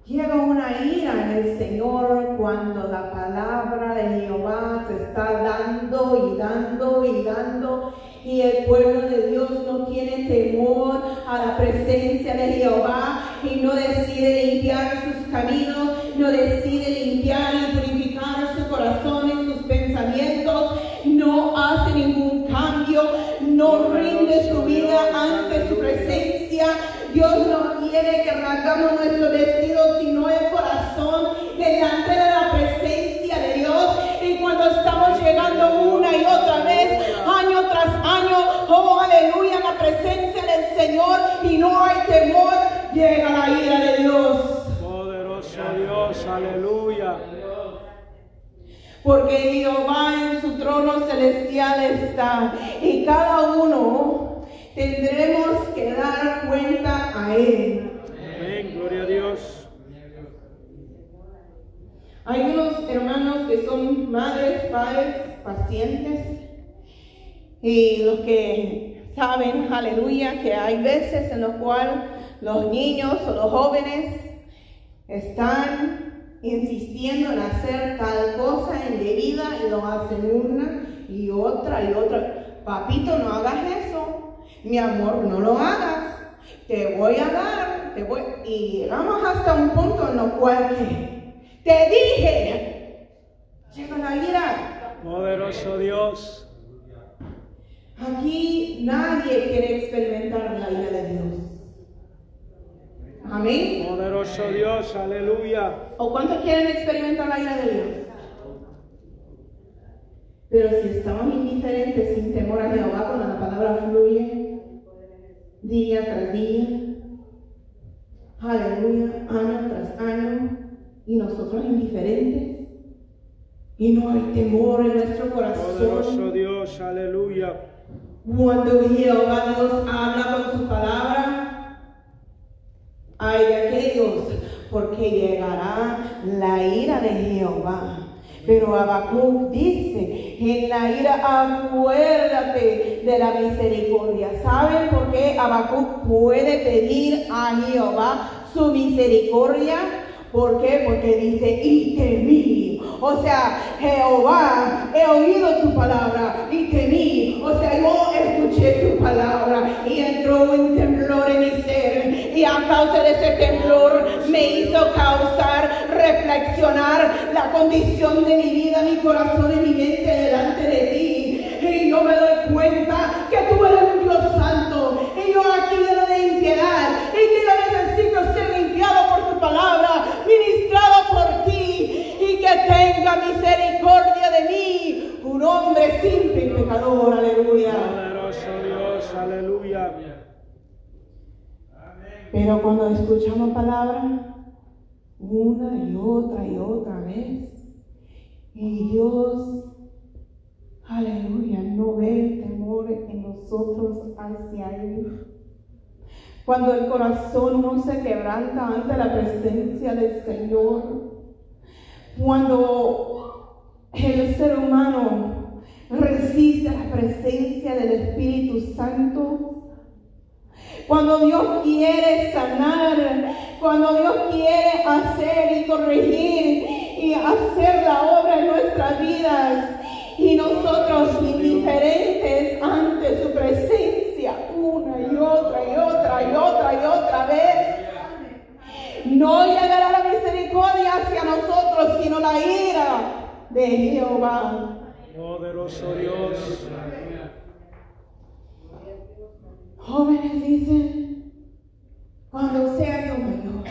llega 0.07 0.35
una 0.35 0.85
ira 0.87 1.31
en 1.31 1.39
el 1.39 1.59
Señor 1.59 2.37
cuando 2.39 2.89
la 2.89 3.11
palabra 3.11 3.95
de 3.95 4.21
Jehová 4.21 4.87
se 4.89 5.05
está 5.05 5.43
dando 5.43 6.33
y 6.33 6.39
dando 6.39 7.05
y 7.05 7.23
dando 7.23 7.93
y 8.25 8.41
el 8.41 8.65
pueblo 8.65 9.09
de 9.09 9.29
Dios 9.29 9.51
no 9.67 9.87
tiene 9.87 10.27
temor 10.27 11.03
a 11.27 11.47
la 11.47 11.57
presencia 11.59 12.35
de 12.35 12.53
Jehová 12.53 13.25
y 13.43 13.61
no 13.61 13.75
decide 13.75 14.47
limpiar 14.47 15.05
sus 15.05 15.27
caminos, 15.31 16.17
no 16.17 16.31
decide 16.31 17.05
limpiar 17.05 17.55
y 17.55 17.90
Dios 27.21 27.47
no 27.49 27.87
quiere 27.91 28.23
que 28.23 28.31
rasgamos 28.31 28.93
nuestro 28.95 29.31
vestido, 29.31 30.01
sino 30.01 30.31
el 30.31 30.51
corazón 30.51 31.37
delante 31.59 32.11
de 32.13 32.17
la 32.17 32.51
presencia 32.51 33.39
de 33.39 33.55
Dios. 33.57 33.99
Y 34.23 34.37
cuando 34.39 34.71
estamos 34.71 35.21
llegando 35.23 35.83
una 35.83 36.17
y 36.17 36.25
otra 36.25 36.65
vez, 36.65 36.99
año 37.27 37.61
tras 37.69 37.95
año, 38.03 38.39
oh 38.71 39.01
aleluya, 39.01 39.61
la 39.61 39.79
presencia 39.79 40.43
del 40.47 40.79
Señor 40.79 41.21
y 41.43 41.59
no 41.59 41.79
hay 41.85 42.07
temor, 42.07 42.55
llega 42.95 43.29
la 43.29 43.51
ira 43.51 43.81
de 43.81 43.97
Dios. 43.99 44.41
Poderoso 44.83 45.61
Dios. 45.77 46.27
Aleluya. 46.27 47.17
Porque 49.03 49.37
Jehová 49.37 50.15
en 50.15 50.41
su 50.41 50.59
trono 50.59 51.07
celestial 51.07 51.83
está 51.83 52.55
y 52.81 53.05
cada 53.05 53.43
uno 53.43 54.20
tendremos 54.81 55.69
que 55.75 55.93
dar 55.93 56.49
cuenta 56.49 57.13
a 57.15 57.37
Él. 57.37 57.91
Amén. 58.39 58.73
Gloria 58.75 59.03
a 59.03 59.07
Dios. 59.07 59.69
Hay 62.25 62.41
unos 62.43 62.89
hermanos 62.89 63.51
que 63.51 63.65
son 63.67 64.11
madres, 64.11 64.65
padres, 64.71 65.17
pacientes, 65.45 66.49
y 67.61 68.05
los 68.05 68.21
que 68.21 69.05
saben, 69.15 69.71
aleluya, 69.71 70.41
que 70.43 70.55
hay 70.55 70.83
veces 70.83 71.31
en 71.33 71.43
los 71.43 71.57
cuales 71.57 71.97
los 72.41 72.71
niños 72.71 73.21
o 73.27 73.35
los 73.35 73.51
jóvenes 73.51 74.19
están 75.09 76.39
insistiendo 76.43 77.33
en 77.33 77.41
hacer 77.41 77.99
tal 77.99 78.37
cosa 78.39 78.81
indebida 78.89 79.45
y 79.67 79.69
lo 79.69 79.85
hacen 79.85 80.31
una 80.33 80.89
y 81.09 81.31
otra 81.31 81.85
y 81.85 81.93
otra. 81.93 82.63
Papito, 82.65 83.19
no 83.19 83.29
hagas 83.31 83.57
eso. 83.87 84.10
Mi 84.65 84.79
amor, 84.79 85.17
no 85.25 85.41
lo 85.41 85.59
hagas. 85.59 86.17
Te 86.67 86.97
voy 86.97 87.17
a 87.17 87.27
dar, 87.27 87.95
te 87.95 88.05
voy. 88.05 88.23
Y 88.45 88.83
llegamos 88.83 89.25
hasta 89.25 89.55
un 89.55 89.71
punto 89.71 90.09
en 90.13 90.19
el 90.19 90.31
cual 90.33 90.69
que 90.77 91.21
te 91.65 91.91
dije, 91.91 93.09
llega 93.75 93.99
la 93.99 94.17
ira. 94.17 94.99
Poderoso 95.03 95.79
Dios. 95.79 96.47
Aquí 98.01 98.83
nadie 98.85 99.49
quiere 99.49 99.79
experimentar 99.79 100.59
la 100.59 100.71
ira 100.71 100.91
de 100.91 101.13
Dios. 101.13 101.35
Amén. 103.31 103.87
Poderoso 103.89 104.51
Dios, 104.51 104.97
aleluya. 104.97 105.77
¿O 105.99 106.11
cuántos 106.11 106.39
quieren 106.43 106.69
experimentar 106.69 107.29
la 107.29 107.39
ira 107.41 107.57
de 107.57 107.73
Dios? 107.73 108.07
Pero 110.49 110.69
si 110.83 110.89
estamos 110.89 111.33
indiferentes 111.35 112.15
sin 112.15 112.35
temor 112.35 112.61
a 112.61 112.71
Jehová 112.71 113.07
cuando 113.07 113.29
la 113.29 113.39
palabra 113.39 113.87
fluye 113.89 114.50
día 115.63 116.05
tras 116.05 116.33
día, 116.33 116.69
aleluya, 118.41 119.27
año 119.29 119.69
tras 119.69 120.01
año, 120.01 120.59
y 121.07 121.17
nosotros 121.17 121.65
indiferentes, 121.65 122.69
y 123.79 123.93
no 123.93 124.11
hay 124.11 124.21
temor 124.35 124.81
en 124.81 124.95
nuestro 124.95 125.31
Poderoso 125.31 125.63
corazón, 125.65 126.33
Dios, 126.33 126.81
aleluya. 126.81 127.55
cuando 128.25 128.89
Jehová 128.89 129.55
Dios 129.57 129.73
habla 129.91 130.37
con 130.37 130.61
su 130.61 130.69
palabra, 130.69 131.41
hay 133.19 133.47
de 133.47 133.55
aquellos, 133.57 134.25
porque 134.71 135.11
llegará 135.11 136.23
la 136.25 136.67
ira 136.67 137.01
de 137.01 137.09
Jehová. 137.09 137.99
Pero 138.47 138.75
Habacuc 138.75 139.51
dice, 139.51 140.37
en 140.41 140.69
la 140.71 140.91
ira 140.99 141.67
acuérdate 141.67 142.90
de 143.05 143.19
la 143.19 143.33
misericordia. 143.33 144.29
¿Saben 144.43 144.91
por 144.91 145.11
qué 145.11 145.39
Habacuc 145.39 146.07
puede 146.07 146.59
pedir 146.59 147.27
a 147.31 147.57
Jehová 147.67 148.31
su 148.53 148.67
misericordia? 148.73 149.77
¿Por 150.33 150.61
qué? 150.63 150.85
Porque 150.87 151.17
dice, 151.17 151.61
y 151.63 151.97
temí. 151.97 152.81
O 153.01 153.23
sea, 153.23 153.59
Jehová, 153.81 154.91
he 154.95 155.07
oído 155.07 155.57
tu 155.63 155.75
palabra 155.75 156.47
y 156.51 156.67
temí. 156.67 157.43
O 157.43 157.59
sea, 157.59 157.81
yo 157.81 158.13
escuché 158.15 158.73
tu 158.73 159.03
palabra 159.03 159.83
y 159.87 160.01
entró 160.01 160.43
un 160.53 160.77
temblor 160.77 161.31
en 161.31 161.41
mi 161.41 161.63
ser. 161.63 162.33
Y 162.37 162.45
a 162.45 162.65
causa 162.69 163.03
de 163.03 163.13
ese 163.13 163.31
temblor 163.45 164.05
me 164.29 164.61
hizo 164.61 164.79
causar, 164.95 165.89
reflexionar 165.91 167.11
la 167.33 167.51
condición 167.53 168.25
de 168.25 168.37
mi 168.37 168.51
vida, 168.51 168.83
mi 168.83 168.97
corazón 168.97 169.53
y 169.53 169.69
mi 169.69 169.75
mente 169.75 170.15
delante 170.15 170.63
de 170.63 170.87
ti. 170.93 171.20
Y 171.91 171.93
yo 171.93 172.05
me 172.05 172.15
doy 172.15 172.53
cuenta 172.53 173.27
que 173.29 173.53
tú 173.53 173.65
eres 173.65 173.83
un 173.97 174.05
Dios 174.05 174.37
santo. 174.37 175.11
Y 175.17 175.33
yo 175.33 175.41
aquí 175.41 175.75
lleno 175.75 176.07
de 176.07 176.35
impiedad. 176.35 176.89
Y 177.13 177.17
que 177.17 177.43
yo 177.43 177.53
necesito 177.67 178.33
ser 178.33 178.61
limpiado 178.61 179.17
por 179.17 179.33
tu 179.33 179.41
palabra, 179.41 180.05
ministrado 180.25 181.11
por 181.11 181.45
ti. 181.47 182.15
Y 182.21 182.37
que 182.37 182.47
tenga 182.73 183.17
misericordia 183.17 184.31
de 184.31 184.49
mí. 184.49 185.21
Un 185.25 185.43
hombre 185.43 186.01
simple 186.01 186.45
y 186.45 186.63
pecador. 186.63 187.13
Aleluya. 187.13 187.73
Poderoso 187.73 188.63
Dios, 188.65 189.15
aleluya. 189.17 189.93
Pero 192.31 192.63
cuando 192.63 192.91
escuchamos 192.91 193.51
palabra, 193.51 194.37
una 195.19 195.85
y 195.89 195.97
otra 195.97 196.47
y 196.47 196.57
otra 196.57 197.01
vez, 197.01 197.65
y 198.55 198.91
Dios, 198.91 199.70
aleluya, 200.91 201.61
no 201.61 201.97
ve 201.97 202.21
el 202.21 202.41
temor 202.43 202.91
en 202.91 203.23
nosotros 203.23 203.99
hacia 204.19 204.77
Él. 204.77 205.27
Cuando 206.45 206.75
el 206.75 206.89
corazón 206.89 207.63
no 207.63 207.81
se 207.83 208.01
quebranta 208.01 208.67
ante 208.67 208.97
la 208.97 209.13
presencia 209.13 209.95
del 209.95 210.23
Señor, 210.25 210.83
cuando 212.19 213.65
el 213.93 214.35
ser 214.35 214.59
humano 214.59 215.63
resiste 215.91 216.71
la 216.71 216.91
presencia 216.93 217.75
del 217.77 217.93
Espíritu 217.93 218.75
Santo, 218.75 219.69
cuando 220.89 221.25
Dios 221.25 221.63
quiere 221.63 222.33
sanar, 222.33 223.37
cuando 223.61 223.95
Dios 223.95 224.17
quiere 224.33 224.83
hacer 224.85 225.59
y 225.59 225.69
corregir 225.69 226.67
y 226.99 227.15
hacer 227.15 227.85
la 227.85 228.21
obra 228.21 228.41
en 228.41 228.47
nuestras 228.49 229.01
vidas 229.01 229.81
y 230.21 230.37
nosotros 230.37 231.17
indiferentes 231.23 232.63
ante 232.63 233.23
su 233.23 233.33
presencia 233.33 234.35
una 234.55 235.01
y 235.01 235.17
otra 235.17 235.65
y 235.65 235.77
otra 235.79 236.23
y 236.23 236.35
otra 236.35 236.75
y 236.75 236.87
otra 236.87 237.27
vez, 237.27 237.77
no 239.07 239.47
llegará 239.47 239.93
la 239.93 240.11
misericordia 240.11 240.93
hacia 240.97 241.25
nosotros, 241.25 242.03
sino 242.03 242.21
la 242.21 242.39
ira 242.39 243.47
de 243.49 243.67
Jehová. 243.67 244.77
Poderoso 245.17 245.95
Dios. 245.95 246.69
Jóvenes 249.79 250.43
dicen, 250.47 251.33
cuando 252.31 252.77
sea 252.77 253.07
yo 253.07 253.15
mayor, 253.15 253.65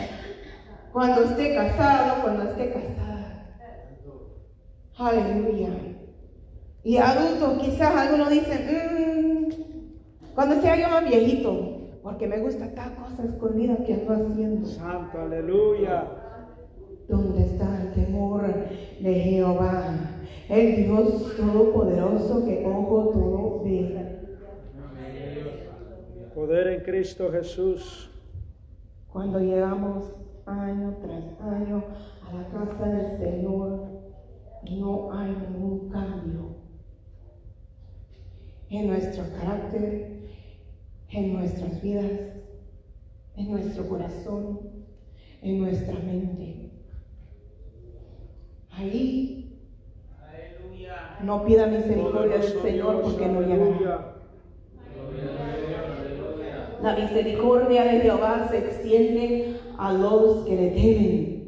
cuando 0.92 1.22
esté 1.22 1.54
casado, 1.54 2.22
cuando 2.22 2.42
esté 2.50 2.72
casada. 2.72 3.56
Aleluya. 4.98 5.89
Y 6.82 6.96
adultos, 6.96 7.58
quizás 7.58 7.94
algunos 7.94 8.30
dicen, 8.30 8.66
"Mm, 8.66 9.52
cuando 10.34 10.60
sea 10.62 10.76
yo 10.76 10.88
más 10.88 11.04
viejito, 11.04 11.80
porque 12.02 12.26
me 12.26 12.38
gusta 12.40 12.72
tal 12.74 12.94
cosa 12.94 13.24
escondida 13.24 13.76
que 13.84 13.94
ando 13.94 14.14
haciendo. 14.14 14.66
Santo, 14.66 15.20
aleluya. 15.20 16.04
¿Dónde 17.08 17.44
está 17.44 17.82
el 17.82 17.92
temor 17.92 18.42
de 19.00 19.14
Jehová? 19.14 19.94
El 20.48 20.76
Dios 20.76 21.36
todopoderoso 21.36 22.44
que 22.44 22.64
ojo 22.66 23.10
todo 23.12 23.62
ve. 23.64 24.16
Poder 26.34 26.68
en 26.68 26.80
Cristo 26.84 27.30
Jesús. 27.30 28.10
Cuando 29.12 29.40
llegamos 29.40 30.04
año 30.46 30.96
tras 31.02 31.52
año 31.52 31.84
a 32.26 32.34
la 32.34 32.48
casa 32.48 32.86
del 32.86 33.18
Señor, 33.18 33.80
no 34.70 35.12
hay 35.12 35.30
ningún 35.30 35.90
cambio 35.90 36.59
en 38.70 38.86
nuestro 38.86 39.24
carácter, 39.38 40.20
en 41.10 41.32
nuestras 41.32 41.82
vidas, 41.82 42.40
en 43.36 43.50
nuestro 43.50 43.88
corazón, 43.88 44.60
en 45.42 45.60
nuestra 45.60 45.94
mente. 45.94 46.70
Ahí 48.70 49.58
no 51.24 51.44
pida 51.44 51.66
misericordia 51.66 52.38
del 52.38 52.62
Señor 52.62 53.02
porque 53.02 53.26
no 53.26 53.42
llegará. 53.42 54.16
La 56.80 56.96
misericordia 56.96 57.84
de 57.84 58.00
Jehová 58.00 58.48
se 58.50 58.58
extiende 58.58 59.56
a 59.76 59.92
los 59.92 60.46
que 60.46 60.56
le 60.56 60.70
temen. 60.70 61.39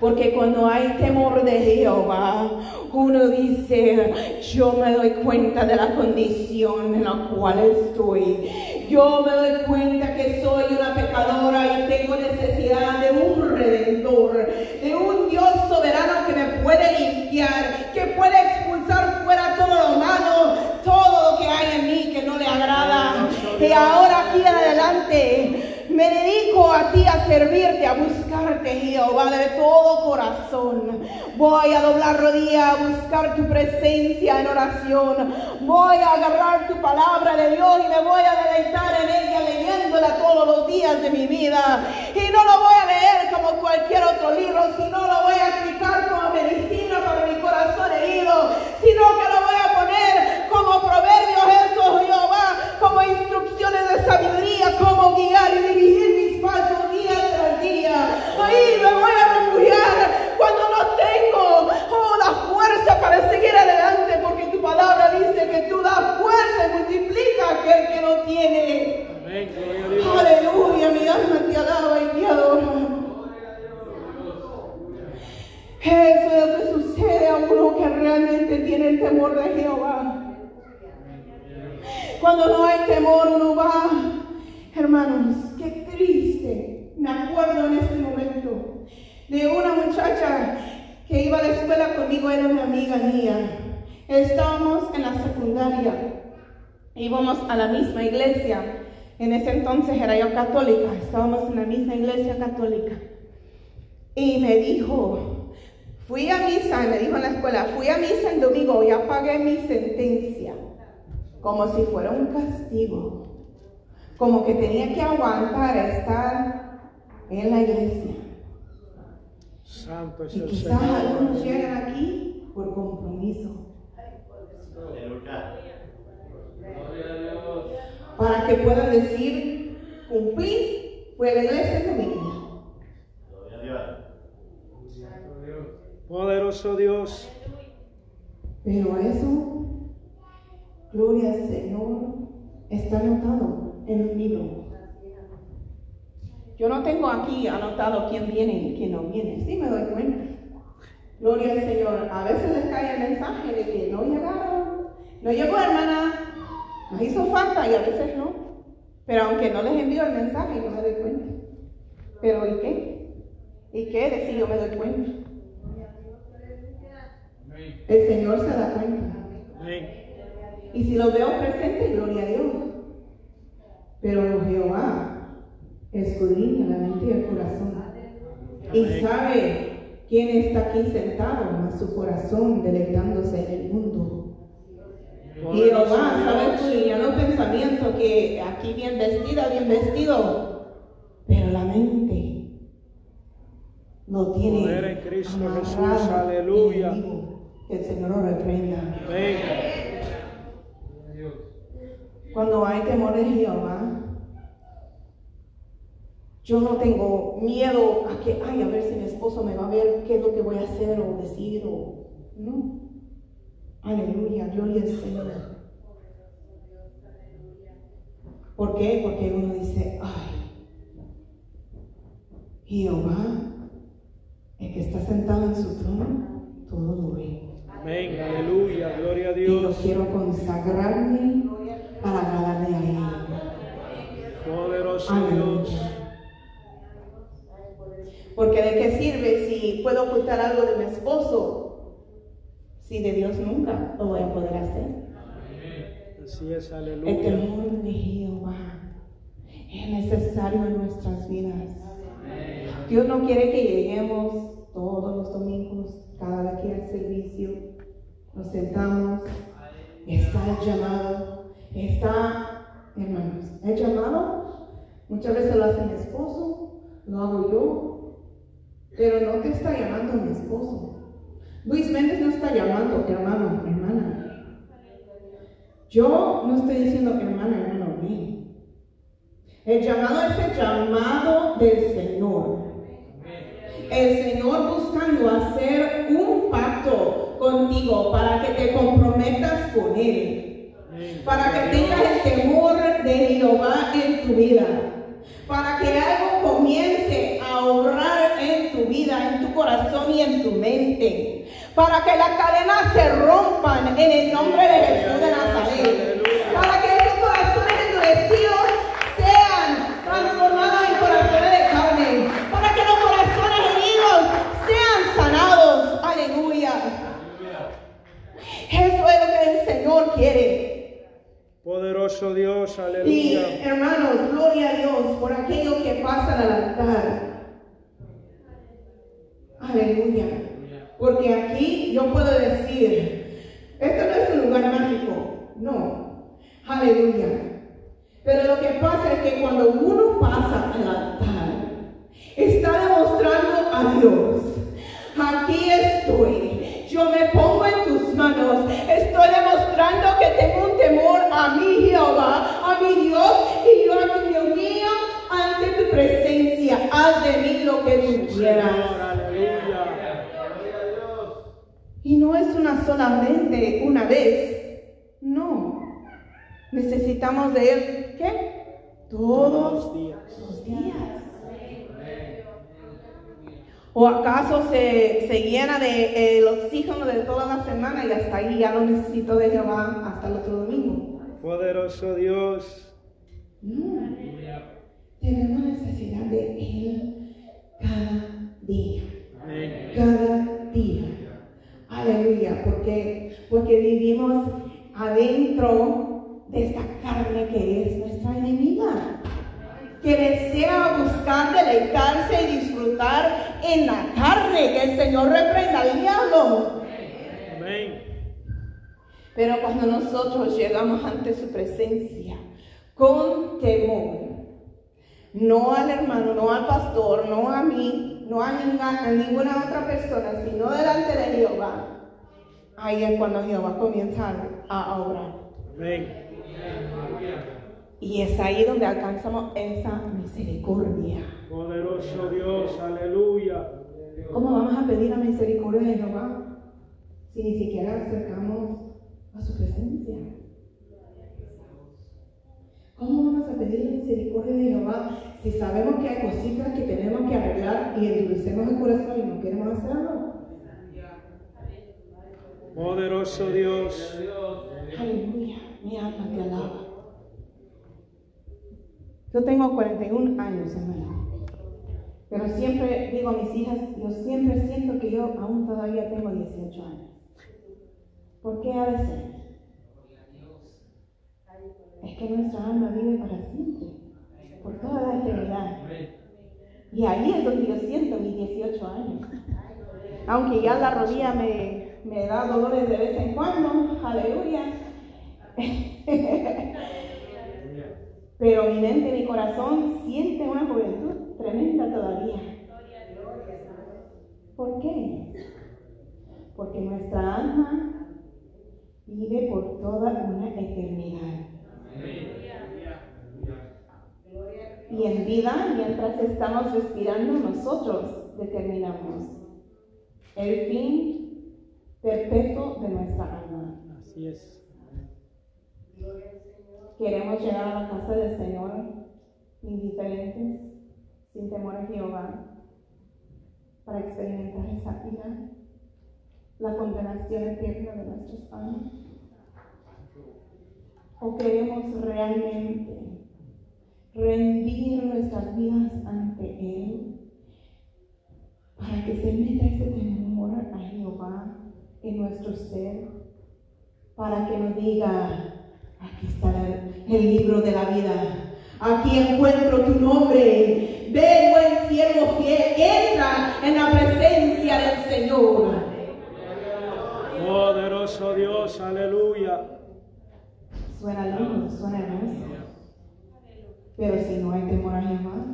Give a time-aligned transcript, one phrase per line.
[0.00, 2.50] Porque cuando hay temor de Jehová,
[2.92, 8.48] uno dice, yo me doy cuenta de la condición en la cual estoy.
[8.88, 14.48] Yo me doy cuenta que soy una pecadora y tengo necesidad de un redentor,
[14.82, 20.54] de un Dios soberano que me puede limpiar, que puede expulsar fuera todo lo malo,
[20.84, 23.28] todo lo que hay en mí que no le agrada.
[23.60, 25.67] Y ahora aquí adelante
[25.98, 31.02] Me dedico a ti a servirte, a buscarte, Jehová, de todo corazón.
[31.34, 35.34] Voy a doblar rodilla, a buscar tu presencia en oración.
[35.62, 40.14] Voy a agarrar tu palabra de Dios y me voy a deleitar en ella leyéndola
[40.18, 41.80] todos los días de mi vida.
[42.14, 46.08] Y no lo voy a leer como cualquier otro libro, sino lo voy a aplicar
[46.10, 51.98] como medicina para mi corazón herido, sino que lo voy a poner como proverbios, eso
[52.06, 52.46] Jehová,
[52.78, 57.96] como instrucciones de sabiduría, como guiar y dirigir mis pasos día tras día.
[58.40, 64.44] Ahí me voy a refugiar cuando no tengo oh, la fuerza para seguir adelante, porque
[64.44, 69.06] tu palabra dice que tú das fuerza y multiplica a aquel que no tiene.
[69.24, 69.50] Amén.
[70.02, 70.54] Gloria a Dios.
[70.54, 72.68] Aleluya, mi alma te alaba y te adora.
[75.80, 80.28] Eso es lo que sucede a uno que realmente tiene el temor de Jehová.
[82.20, 83.90] Cuando no hay temor, uno va,
[84.74, 86.92] hermanos, qué triste.
[86.98, 88.84] Me acuerdo en este momento
[89.28, 90.58] de una muchacha
[91.06, 93.58] que iba a la escuela conmigo, era una amiga mía.
[94.08, 95.94] Estábamos en la secundaria,
[96.96, 98.84] íbamos a la misma iglesia.
[99.20, 102.96] En ese entonces era yo católica, estábamos en la misma iglesia católica.
[104.14, 104.56] Y me
[104.88, 105.18] dijo,
[106.06, 109.38] fui a misa, me dijo en la escuela, fui a misa el domingo, ya pagué
[109.38, 110.54] mi sentencia,
[111.40, 113.26] como si fuera un castigo,
[114.16, 116.80] como que tenía que aguantar estar
[117.30, 118.14] en la iglesia.
[119.64, 120.96] Santo es Y quizás Señor.
[120.96, 123.50] algunos llegan aquí por compromiso,
[128.16, 132.28] para que puedan decir, cumplí, fue a la iglesia el domingo.
[136.08, 137.28] Poderoso Dios.
[138.64, 139.94] Pero eso,
[140.92, 142.14] gloria al Señor,
[142.70, 144.64] está anotado en un libro.
[146.58, 150.24] Yo no tengo aquí anotado quién viene y quién no viene, sí me doy cuenta.
[151.20, 152.08] Gloria al Señor.
[152.10, 154.88] A veces les cae el mensaje de que no llegaron,
[155.22, 156.34] no llegó hermana,
[156.90, 158.32] nos hizo falta y a veces no.
[159.06, 161.24] Pero aunque no les envío el mensaje, yo me doy cuenta.
[162.20, 162.98] Pero ¿y qué?
[163.72, 165.27] ¿Y qué de si yo me doy cuenta?
[167.88, 169.16] El Señor se da cuenta.
[170.72, 172.52] Y si lo veo presente, gloria a Dios.
[174.00, 175.18] Pero Jehová
[175.92, 177.68] escudriña la mente y el corazón.
[178.72, 179.68] Y sabe
[180.08, 184.18] quién está aquí sentado en su corazón deleitándose en el mundo.
[185.54, 190.58] Y Jehová sabe escudriñar los pensamientos que aquí bien vestida, bien vestido.
[191.26, 192.50] Pero la mente
[194.06, 196.92] lo tiene Poder en Cristo Jesús, aleluya.
[197.68, 198.78] Que el Señor lo reprenda.
[202.32, 203.98] Cuando hay temor de Jehová,
[206.44, 209.70] yo no tengo miedo a que, ay, a ver si mi esposo me va a
[209.70, 212.06] ver qué es lo que voy a hacer o decir o
[212.38, 212.80] no.
[213.82, 215.58] Aleluya, gloria al Señor.
[218.56, 219.00] ¿Por qué?
[219.02, 220.50] Porque uno dice, ay,
[222.64, 223.26] Jehová,
[224.58, 227.47] el que está sentado en su trono, todo lo ve.
[227.88, 228.20] Amén.
[228.20, 228.98] Aleluya.
[228.98, 229.78] Gloria a Y yo Dios.
[229.82, 231.44] quiero consagrarme
[232.02, 232.98] para agradarle a Él.
[234.46, 235.14] Poderoso.
[235.30, 235.82] Dios.
[238.36, 241.94] Porque de qué sirve si puedo ocultar algo de mi esposo
[242.80, 245.08] si de Dios nunca lo voy a poder hacer.
[246.22, 246.68] Así es.
[246.70, 247.22] El Aleluya.
[247.22, 248.56] temor de Jehová
[249.72, 251.74] es necesario en nuestras vidas.
[252.90, 257.67] Dios no quiere que lleguemos todos los domingos, cada vez que hay servicio,
[258.34, 259.22] nos sentamos,
[260.06, 264.68] está el llamado, está, hermanos, el llamado,
[265.08, 267.98] muchas veces lo hace mi esposo, lo hago yo,
[268.96, 270.96] pero no te está llamando mi esposo.
[271.64, 274.18] Luis Méndez no está llamando hermano, hermana.
[275.90, 278.38] Yo no estoy diciendo hermana, hermano, mío.
[279.64, 282.58] El llamado es el llamado del Señor.
[283.90, 290.74] El Señor buscando hacer un pacto contigo para que te comprometas con Él.
[291.24, 294.64] Para que tengas el temor de Jehová en tu vida.
[295.46, 300.52] Para que algo comience a obrar en tu vida, en tu corazón y en tu
[300.52, 301.46] mente.
[301.74, 306.22] Para que las cadenas se rompan en el nombre de Jesús de Nazaret.
[306.52, 308.66] Para que esos corazones endurecidos
[309.16, 312.28] sean transformados en corazones de carne.
[312.50, 314.20] Para que los corazones heridos
[314.66, 316.00] sean sanados.
[316.02, 316.72] Aleluya.
[318.70, 321.06] Eso es lo que el Señor quiere.
[321.62, 323.64] Poderoso Dios, Y aleluya.
[323.64, 327.28] hermanos, gloria a Dios por aquello que pasa al altar.
[329.60, 330.24] Aleluya.
[330.98, 336.32] Porque aquí yo puedo decir, esto no es un lugar mágico, no.
[336.66, 337.26] Aleluya.
[338.24, 341.48] Pero lo que pasa es que cuando uno pasa al altar,
[342.36, 344.42] está demostrando a Dios,
[345.20, 349.47] aquí estoy, yo me pongo en tus manos, estoy demostrando
[350.18, 353.32] que tengo un temor a mi Jehová, a mi Dios,
[353.64, 354.88] y yo aquí Dios mío,
[355.30, 358.74] ante tu presencia, haz de mí lo que tú quieras.
[362.02, 364.82] Y no es una solamente una vez,
[365.20, 365.80] no.
[366.72, 369.06] Necesitamos de Él, ¿qué?
[369.10, 371.27] Todos los días.
[374.00, 378.36] ¿O acaso se, se llena de eh, el oxígeno de toda la semana y hasta
[378.36, 381.20] ahí ya no necesito de Jehová hasta el otro domingo?
[381.42, 382.94] Poderoso Dios.
[383.60, 384.08] No.
[385.20, 387.34] Tenemos necesidad de Él
[387.80, 389.02] cada día.
[389.42, 389.92] Amén.
[389.96, 391.04] cada día.
[391.88, 394.48] Aleluya, porque, porque vivimos
[394.94, 399.22] adentro de esta carne que es nuestra enemiga,
[400.02, 406.82] que desea buscar deleitarse y disfrutar en la carne, que el Señor reprenda al diablo.
[407.56, 408.02] Amén.
[409.34, 412.36] Pero cuando nosotros llegamos ante su presencia
[412.94, 414.28] con temor,
[415.32, 419.86] no al hermano, no al pastor, no a mí, no a, ninga- a ninguna otra
[419.86, 421.86] persona, sino delante de Jehová,
[422.76, 424.34] ahí es cuando Jehová comienza
[424.68, 425.32] a obrar.
[425.76, 426.28] Amén.
[428.00, 431.18] Y es ahí donde alcanzamos esa misericordia.
[431.50, 433.72] Poderoso Dios, aleluya.
[434.32, 436.58] ¿Cómo vamos a pedir la misericordia de Jehová
[437.32, 438.80] si ni siquiera acercamos
[439.34, 440.14] a su presencia?
[442.96, 447.28] ¿Cómo vamos a pedir la misericordia de Jehová si sabemos que hay cositas que tenemos
[447.28, 450.18] que arreglar y endurecemos el corazón y no queremos hacerlo?
[452.74, 454.18] Poderoso Dios.
[454.98, 456.87] Aleluya, mi alma te alaba.
[459.32, 461.46] Yo tengo 41 años, hermano.
[462.30, 466.82] Pero siempre digo a mis hijas, yo siempre siento que yo aún todavía tengo 18
[466.82, 467.08] años.
[468.42, 469.38] ¿Por qué ha de ser?
[472.04, 473.88] Es que nuestra alma vive para siempre,
[474.62, 475.78] por toda la eternidad.
[476.92, 479.20] Y ahí es donde yo siento mis 18 años.
[480.26, 484.62] Aunque ya la rodilla me, me da dolores de vez en cuando, aleluya.
[488.38, 492.36] Pero mi mente mi corazón sienten una juventud tremenda todavía.
[494.54, 495.24] ¿Por qué?
[496.56, 498.14] Porque nuestra alma
[499.06, 501.46] vive por toda una eternidad.
[504.90, 509.48] Y en vida, mientras estamos respirando, nosotros determinamos
[510.36, 511.54] el fin
[512.00, 513.80] perpetuo de nuestra alma.
[514.00, 514.64] Así es.
[516.98, 518.72] Queremos llegar a la casa del Señor
[519.62, 520.72] indiferentes,
[521.32, 522.44] sin temor a Jehová,
[523.84, 525.48] para experimentar esa ira,
[526.58, 528.92] la condenación eterna de nuestras almas.
[531.20, 533.28] ¿O queremos realmente
[534.12, 537.30] rendir nuestras vidas ante Él
[538.76, 541.58] para que se meta ese temor a Jehová
[542.02, 543.08] en nuestro ser?
[544.16, 545.57] Para que nos diga,
[546.00, 546.52] aquí está
[547.08, 548.12] el, libro de la vida,
[548.80, 555.74] aquí encuentro tu nombre, ven buen siervo fiel, entra en la presencia del Señor.
[557.46, 559.62] Poderoso Dios, aleluya.
[560.98, 562.44] Suena lindo, suena hermoso.
[563.96, 565.44] Pero si no hay temor a Jehová,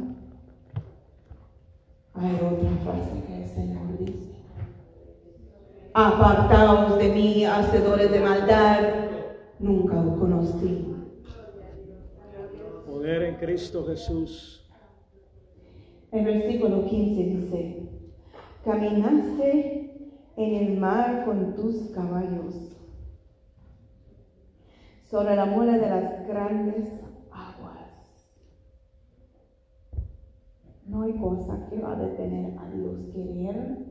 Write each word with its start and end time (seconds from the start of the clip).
hay 2.14 2.34
otra 2.34 2.70
frase 2.82 3.24
que 3.26 3.42
el 3.42 3.48
Señor 3.48 3.98
dice. 3.98 4.34
Apartaos 5.94 6.98
de 6.98 7.08
mí, 7.10 7.44
hacedores 7.44 8.10
de 8.10 8.20
maldad, 8.20 8.80
nunca 9.58 10.00
os 10.00 10.18
conocí. 10.18 10.94
Poder 12.86 13.22
en 13.22 13.36
Cristo 13.36 13.84
Jesús. 13.86 14.70
El 16.12 16.24
versículo 16.24 16.84
15 16.86 17.22
dice, 17.24 17.88
caminaste 18.64 20.10
en 20.36 20.54
el 20.54 20.78
mar 20.78 21.24
con 21.24 21.54
tus 21.54 21.90
caballos, 21.90 22.76
sobre 25.10 25.36
la 25.36 25.46
muela 25.46 25.78
de 25.78 25.88
las 25.88 26.26
grandes 26.26 26.86
aguas. 27.30 28.30
No 30.86 31.02
hay 31.02 31.12
cosa 31.18 31.66
que 31.68 31.78
va 31.78 31.92
a 31.92 31.96
detener 31.96 32.58
a 32.58 32.70
Dios 32.70 32.96
querer 33.12 33.86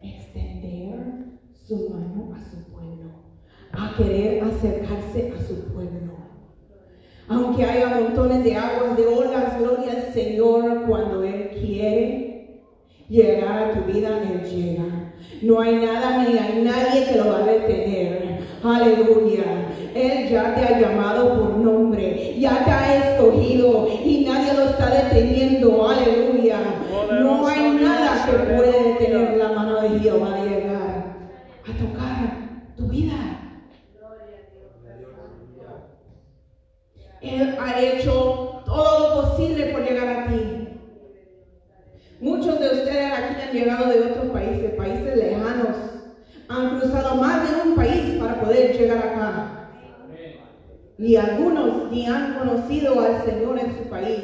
extender 0.00 1.38
su 1.54 1.90
mano 1.90 2.34
a 2.34 2.40
su 2.40 2.64
pueblo, 2.70 3.25
a 3.72 3.94
querer 3.96 4.42
acercarse 4.44 5.32
a 5.36 5.46
su 5.46 5.72
pueblo. 5.72 6.16
Aunque 7.28 7.64
haya 7.64 7.88
montones 7.88 8.44
de 8.44 8.56
aguas, 8.56 8.96
de 8.96 9.06
olas, 9.06 9.58
gloria 9.58 9.92
al 9.92 10.12
Señor 10.12 10.84
cuando 10.86 11.24
Él 11.24 11.50
quiere 11.60 12.62
llegar 13.08 13.62
a 13.62 13.72
tu 13.72 13.92
vida, 13.92 14.22
Él 14.22 14.42
llega. 14.48 14.84
No 15.42 15.60
hay 15.60 15.76
nada 15.76 16.24
ni 16.24 16.38
hay 16.38 16.62
nadie 16.62 17.04
que 17.04 17.16
lo 17.16 17.32
va 17.32 17.38
a 17.38 17.46
detener. 17.46 18.38
Aleluya. 18.62 19.44
Él 19.94 20.28
ya 20.28 20.54
te 20.54 20.60
ha 20.62 20.80
llamado 20.80 21.38
por 21.38 21.56
nombre, 21.58 22.36
ya 22.38 22.64
te 22.64 22.70
ha 22.70 23.12
escogido 23.12 23.88
y 24.04 24.24
nadie 24.24 24.54
lo 24.54 24.64
está 24.64 24.90
deteniendo. 24.90 25.88
Aleluya. 25.88 26.58
No 27.22 27.46
hay 27.46 27.70
nada 27.70 28.26
que 28.26 28.54
puede 28.54 28.92
detener 28.92 29.36
la 29.36 29.52
mano 29.52 29.80
de 29.82 30.00
Jehová 30.00 30.40
de 30.40 30.48
llegar 30.48 31.16
a 31.64 31.72
tocar 31.78 32.74
tu 32.76 32.88
vida. 32.88 33.14
Él 36.94 37.05
ha 37.22 37.80
hecho 37.80 38.62
todo 38.64 38.98
lo 38.98 39.22
posible 39.22 39.66
por 39.66 39.82
llegar 39.82 40.08
a 40.08 40.26
ti. 40.26 40.68
Muchos 42.20 42.58
de 42.58 42.66
ustedes 42.66 43.12
aquí 43.12 43.42
han 43.42 43.52
llegado 43.52 43.88
de 43.88 44.00
otros 44.00 44.26
países, 44.26 44.74
países 44.74 45.16
lejanos. 45.16 45.76
Han 46.48 46.78
cruzado 46.78 47.16
más 47.16 47.50
de 47.50 47.68
un 47.68 47.76
país 47.76 48.18
para 48.18 48.40
poder 48.40 48.76
llegar 48.76 48.98
acá. 48.98 49.70
Y 50.98 51.16
algunos 51.16 51.90
ni 51.90 52.06
han 52.06 52.38
conocido 52.38 53.00
al 53.00 53.24
Señor 53.24 53.58
en 53.58 53.76
su 53.76 53.90
país. 53.90 54.22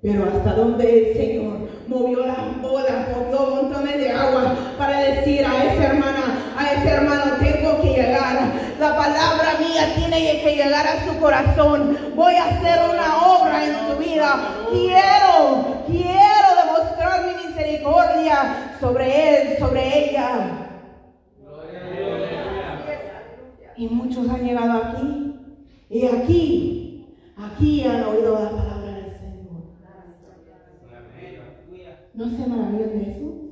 Pero 0.00 0.24
hasta 0.26 0.54
donde 0.54 1.10
el 1.10 1.16
Señor 1.16 1.68
movió 1.88 2.24
las 2.26 2.38
olas, 2.62 3.08
movió 3.16 3.56
montones 3.56 3.98
de 3.98 4.10
agua 4.12 4.54
para 4.78 5.00
decir 5.00 5.44
a 5.44 5.64
esa 5.64 5.86
hermana, 5.88 6.27
a 6.58 6.72
ese 6.72 6.88
hermano, 6.88 7.36
tengo 7.38 7.80
que 7.80 7.88
llegar. 7.88 8.52
La 8.80 8.96
palabra 8.96 9.56
mía 9.60 9.94
tiene 9.94 10.42
que 10.42 10.56
llegar 10.56 10.86
a 10.86 11.04
su 11.06 11.18
corazón. 11.20 11.96
Voy 12.16 12.34
a 12.34 12.46
hacer 12.46 12.78
una 12.92 13.16
obra 13.26 13.64
en 13.64 13.76
su 13.88 13.96
vida. 13.98 14.56
Quiero, 14.70 15.84
quiero 15.86 16.48
demostrar 16.64 17.26
mi 17.26 17.46
misericordia 17.46 18.74
sobre 18.80 19.52
él, 19.52 19.58
sobre 19.58 20.10
ella. 20.10 20.68
Y 23.76 23.86
muchos 23.86 24.28
han 24.28 24.44
llegado 24.44 24.72
aquí. 24.82 25.34
Y 25.90 26.06
aquí, 26.06 27.16
aquí 27.36 27.84
han 27.84 28.02
oído 28.02 28.34
la 28.34 28.50
palabra 28.50 28.92
del 28.92 29.12
Señor. 29.16 29.62
¿No 32.14 32.24
se 32.28 32.46
maravillan 32.48 32.98
de 32.98 33.10
eso? 33.12 33.47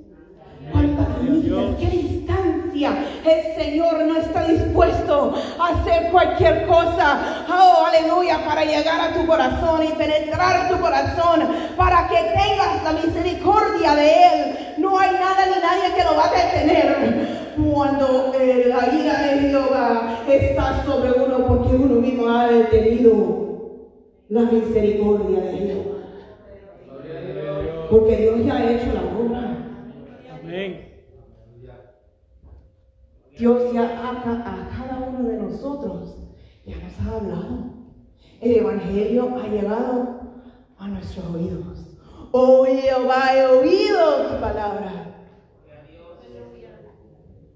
¿Cuántas 0.72 1.22
millas? 1.22 1.76
¿Qué 1.79 1.87
distancia? 1.87 2.90
El 3.24 3.62
Señor 3.62 4.05
no 4.05 4.16
está 4.18 4.46
dispuesto 4.46 5.35
a 5.59 5.68
hacer 5.68 6.11
cualquier 6.11 6.66
cosa. 6.66 7.44
Oh, 7.48 7.87
aleluya, 7.87 8.44
para 8.44 8.64
llegar 8.64 9.00
a 9.00 9.14
tu 9.14 9.26
corazón 9.26 9.85
y 9.85 9.92
penetrar 9.92 10.68
tu 10.68 10.79
corazón, 10.81 11.48
para 11.76 12.09
que 12.09 12.16
tengas 12.16 12.83
la 12.85 12.92
misericordia 12.92 13.94
de 13.94 14.12
Él. 14.12 14.57
No 14.79 14.98
hay 14.98 15.12
nada 15.12 15.46
ni 15.46 15.62
nadie 15.62 15.94
que 15.96 16.05
lo 16.05 16.16
va 16.16 16.26
a 16.26 16.33
detener 16.33 17.46
cuando 17.57 18.33
la 18.35 18.94
ira 18.94 19.22
de 19.22 19.48
Jehová 19.48 20.18
está 20.29 20.85
sobre 20.85 21.12
uno 21.12 21.46
porque 21.46 21.76
uno 21.76 22.00
mismo 22.00 22.29
ha 22.29 22.48
detenido 22.48 23.46
la 24.29 24.42
misericordia 24.42 25.40
de 25.40 25.59
Jehová. 25.59 25.96
Porque 27.90 28.16
Dios 28.16 28.44
ya 28.44 28.57
ha 28.57 28.70
hecho 28.70 28.87
la 28.92 29.05
Dios 33.38 33.72
ya 33.72 33.83
a, 33.85 34.22
ca- 34.22 34.42
a 34.44 34.68
cada 34.77 35.09
uno 35.09 35.29
de 35.29 35.37
nosotros 35.37 36.16
ya 36.64 36.77
nos 36.77 36.99
ha 37.01 37.16
hablado. 37.16 37.64
El 38.40 38.57
Evangelio 38.57 39.37
ha 39.38 39.49
llegado 39.49 40.20
a 40.79 40.88
nuestros 40.88 41.27
oídos. 41.35 41.96
Oh 42.33 42.64
Jehová, 42.66 43.35
he 43.35 43.46
oído 43.46 44.27
tu 44.29 44.40
palabra. 44.40 45.03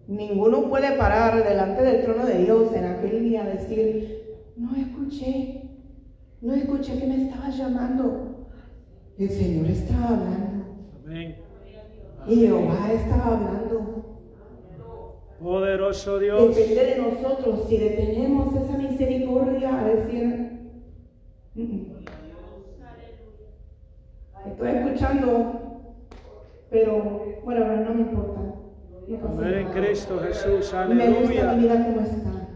Ninguno 0.08 0.68
puede 0.68 0.92
parar 0.96 1.44
delante 1.44 1.82
del 1.82 2.02
trono 2.02 2.26
de 2.26 2.38
Dios 2.44 2.72
en 2.74 2.84
aquel 2.84 3.22
día 3.22 3.44
y 3.44 3.56
decir, 3.58 4.22
no 4.56 4.74
escuché, 4.74 5.70
no 6.40 6.52
escuché 6.54 6.98
que 6.98 7.06
me 7.06 7.24
estabas 7.24 7.56
llamando. 7.56 8.48
El 9.18 9.30
Señor 9.30 9.66
está 9.66 10.08
hablando. 10.08 10.64
Amén. 11.06 11.36
Y 12.26 12.36
Jehová 12.36 12.92
está 12.92 13.24
hablando. 13.24 13.99
Poderoso 15.42 16.18
Dios. 16.18 16.54
Depende 16.54 16.84
de 16.84 16.98
nosotros 16.98 17.66
si 17.68 17.78
detenemos 17.78 18.54
esa 18.54 18.76
misericordia 18.76 19.80
a 19.80 19.84
decir, 19.88 20.26
"Mm, 21.54 21.62
mm, 21.62 21.86
estoy 24.46 24.68
escuchando, 24.68 25.92
pero 26.70 26.92
bueno, 27.42 27.64
pero 27.66 27.84
no 27.84 27.94
me 27.94 28.00
importa. 28.02 28.40
No 29.08 29.46
en. 29.46 29.68
Cristo 29.68 30.18
Jesús. 30.20 30.72
Me 30.88 31.08
gusta 31.08 31.32
mi 31.34 31.38
Aleluya. 31.38 31.52
vida 31.54 31.84
como 31.86 32.00
está. 32.06 32.48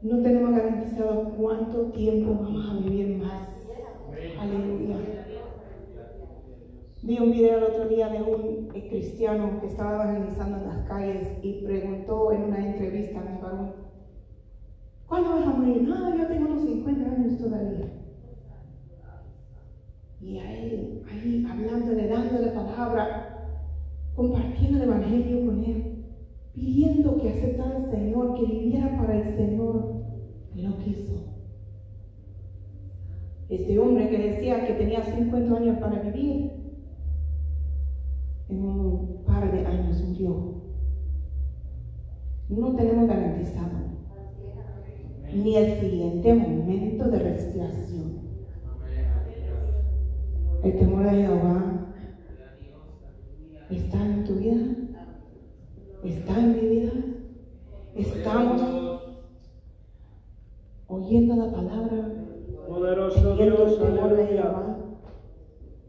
No 0.00 0.22
tenemos 0.22 0.50
garantizado 0.56 1.24
cuánto 1.36 1.86
tiempo 1.92 2.34
vamos 2.42 2.70
a 2.70 2.74
vivir 2.88 3.18
más. 3.18 3.48
Aleluya. 4.40 5.21
Vi 7.04 7.18
un 7.18 7.32
video 7.32 7.58
el 7.58 7.64
otro 7.64 7.88
día 7.88 8.08
de 8.10 8.22
un 8.22 8.68
cristiano 8.68 9.60
que 9.60 9.66
estaba 9.66 10.04
evangelizando 10.04 10.58
en 10.58 10.68
las 10.68 10.86
calles 10.86 11.36
y 11.42 11.64
preguntó 11.64 12.30
en 12.30 12.44
una 12.44 12.64
entrevista 12.64 13.18
a 13.18 13.24
mi 13.24 13.42
varón, 13.42 13.72
¿cuándo 15.08 15.30
vas 15.30 15.48
a 15.48 15.50
morir? 15.50 15.82
No, 15.82 16.16
yo 16.16 16.28
tengo 16.28 16.50
unos 16.50 16.62
50 16.62 17.10
años 17.10 17.38
todavía. 17.38 17.92
Y 20.20 20.38
a 20.38 20.52
él, 20.56 21.02
ahí 21.10 21.44
hablándole, 21.44 22.06
dándole 22.06 22.52
palabra, 22.52 23.48
compartiendo 24.14 24.78
el 24.78 24.88
Evangelio 24.88 25.46
con 25.46 25.64
él, 25.64 26.04
pidiendo 26.54 27.20
que 27.20 27.30
aceptara 27.30 27.78
al 27.78 27.90
Señor, 27.90 28.34
que 28.34 28.46
viviera 28.46 28.96
para 28.96 29.16
el 29.16 29.36
Señor, 29.36 30.04
y 30.54 30.62
no 30.62 30.78
quiso. 30.78 31.14
Este 33.48 33.76
hombre 33.76 34.08
que 34.08 34.18
decía 34.18 34.64
que 34.68 34.74
tenía 34.74 35.02
50 35.02 35.56
años 35.56 35.78
para 35.78 36.00
vivir, 36.00 36.61
en 38.52 38.64
un 38.64 39.24
par 39.24 39.50
de 39.50 39.66
años 39.66 40.02
murió. 40.02 40.62
No 42.48 42.74
tenemos 42.74 43.08
garantizado 43.08 43.82
ni 45.32 45.56
el 45.56 45.80
siguiente 45.80 46.34
momento 46.34 47.08
de 47.08 47.18
respiración. 47.18 48.20
El 50.62 50.78
temor 50.78 51.04
de 51.04 51.22
Jehová 51.22 51.94
está 53.70 54.04
en 54.04 54.24
tu 54.24 54.34
vida, 54.34 54.62
está 56.04 56.38
en 56.38 56.52
mi 56.52 56.68
vida. 56.68 56.92
Estamos 57.94 58.62
oyendo 60.88 61.36
la 61.36 61.52
palabra, 61.52 62.08
Poderoso 62.68 63.32
el 63.38 63.54
temor 63.54 64.16
de. 64.16 64.26
Jehová 64.26 64.72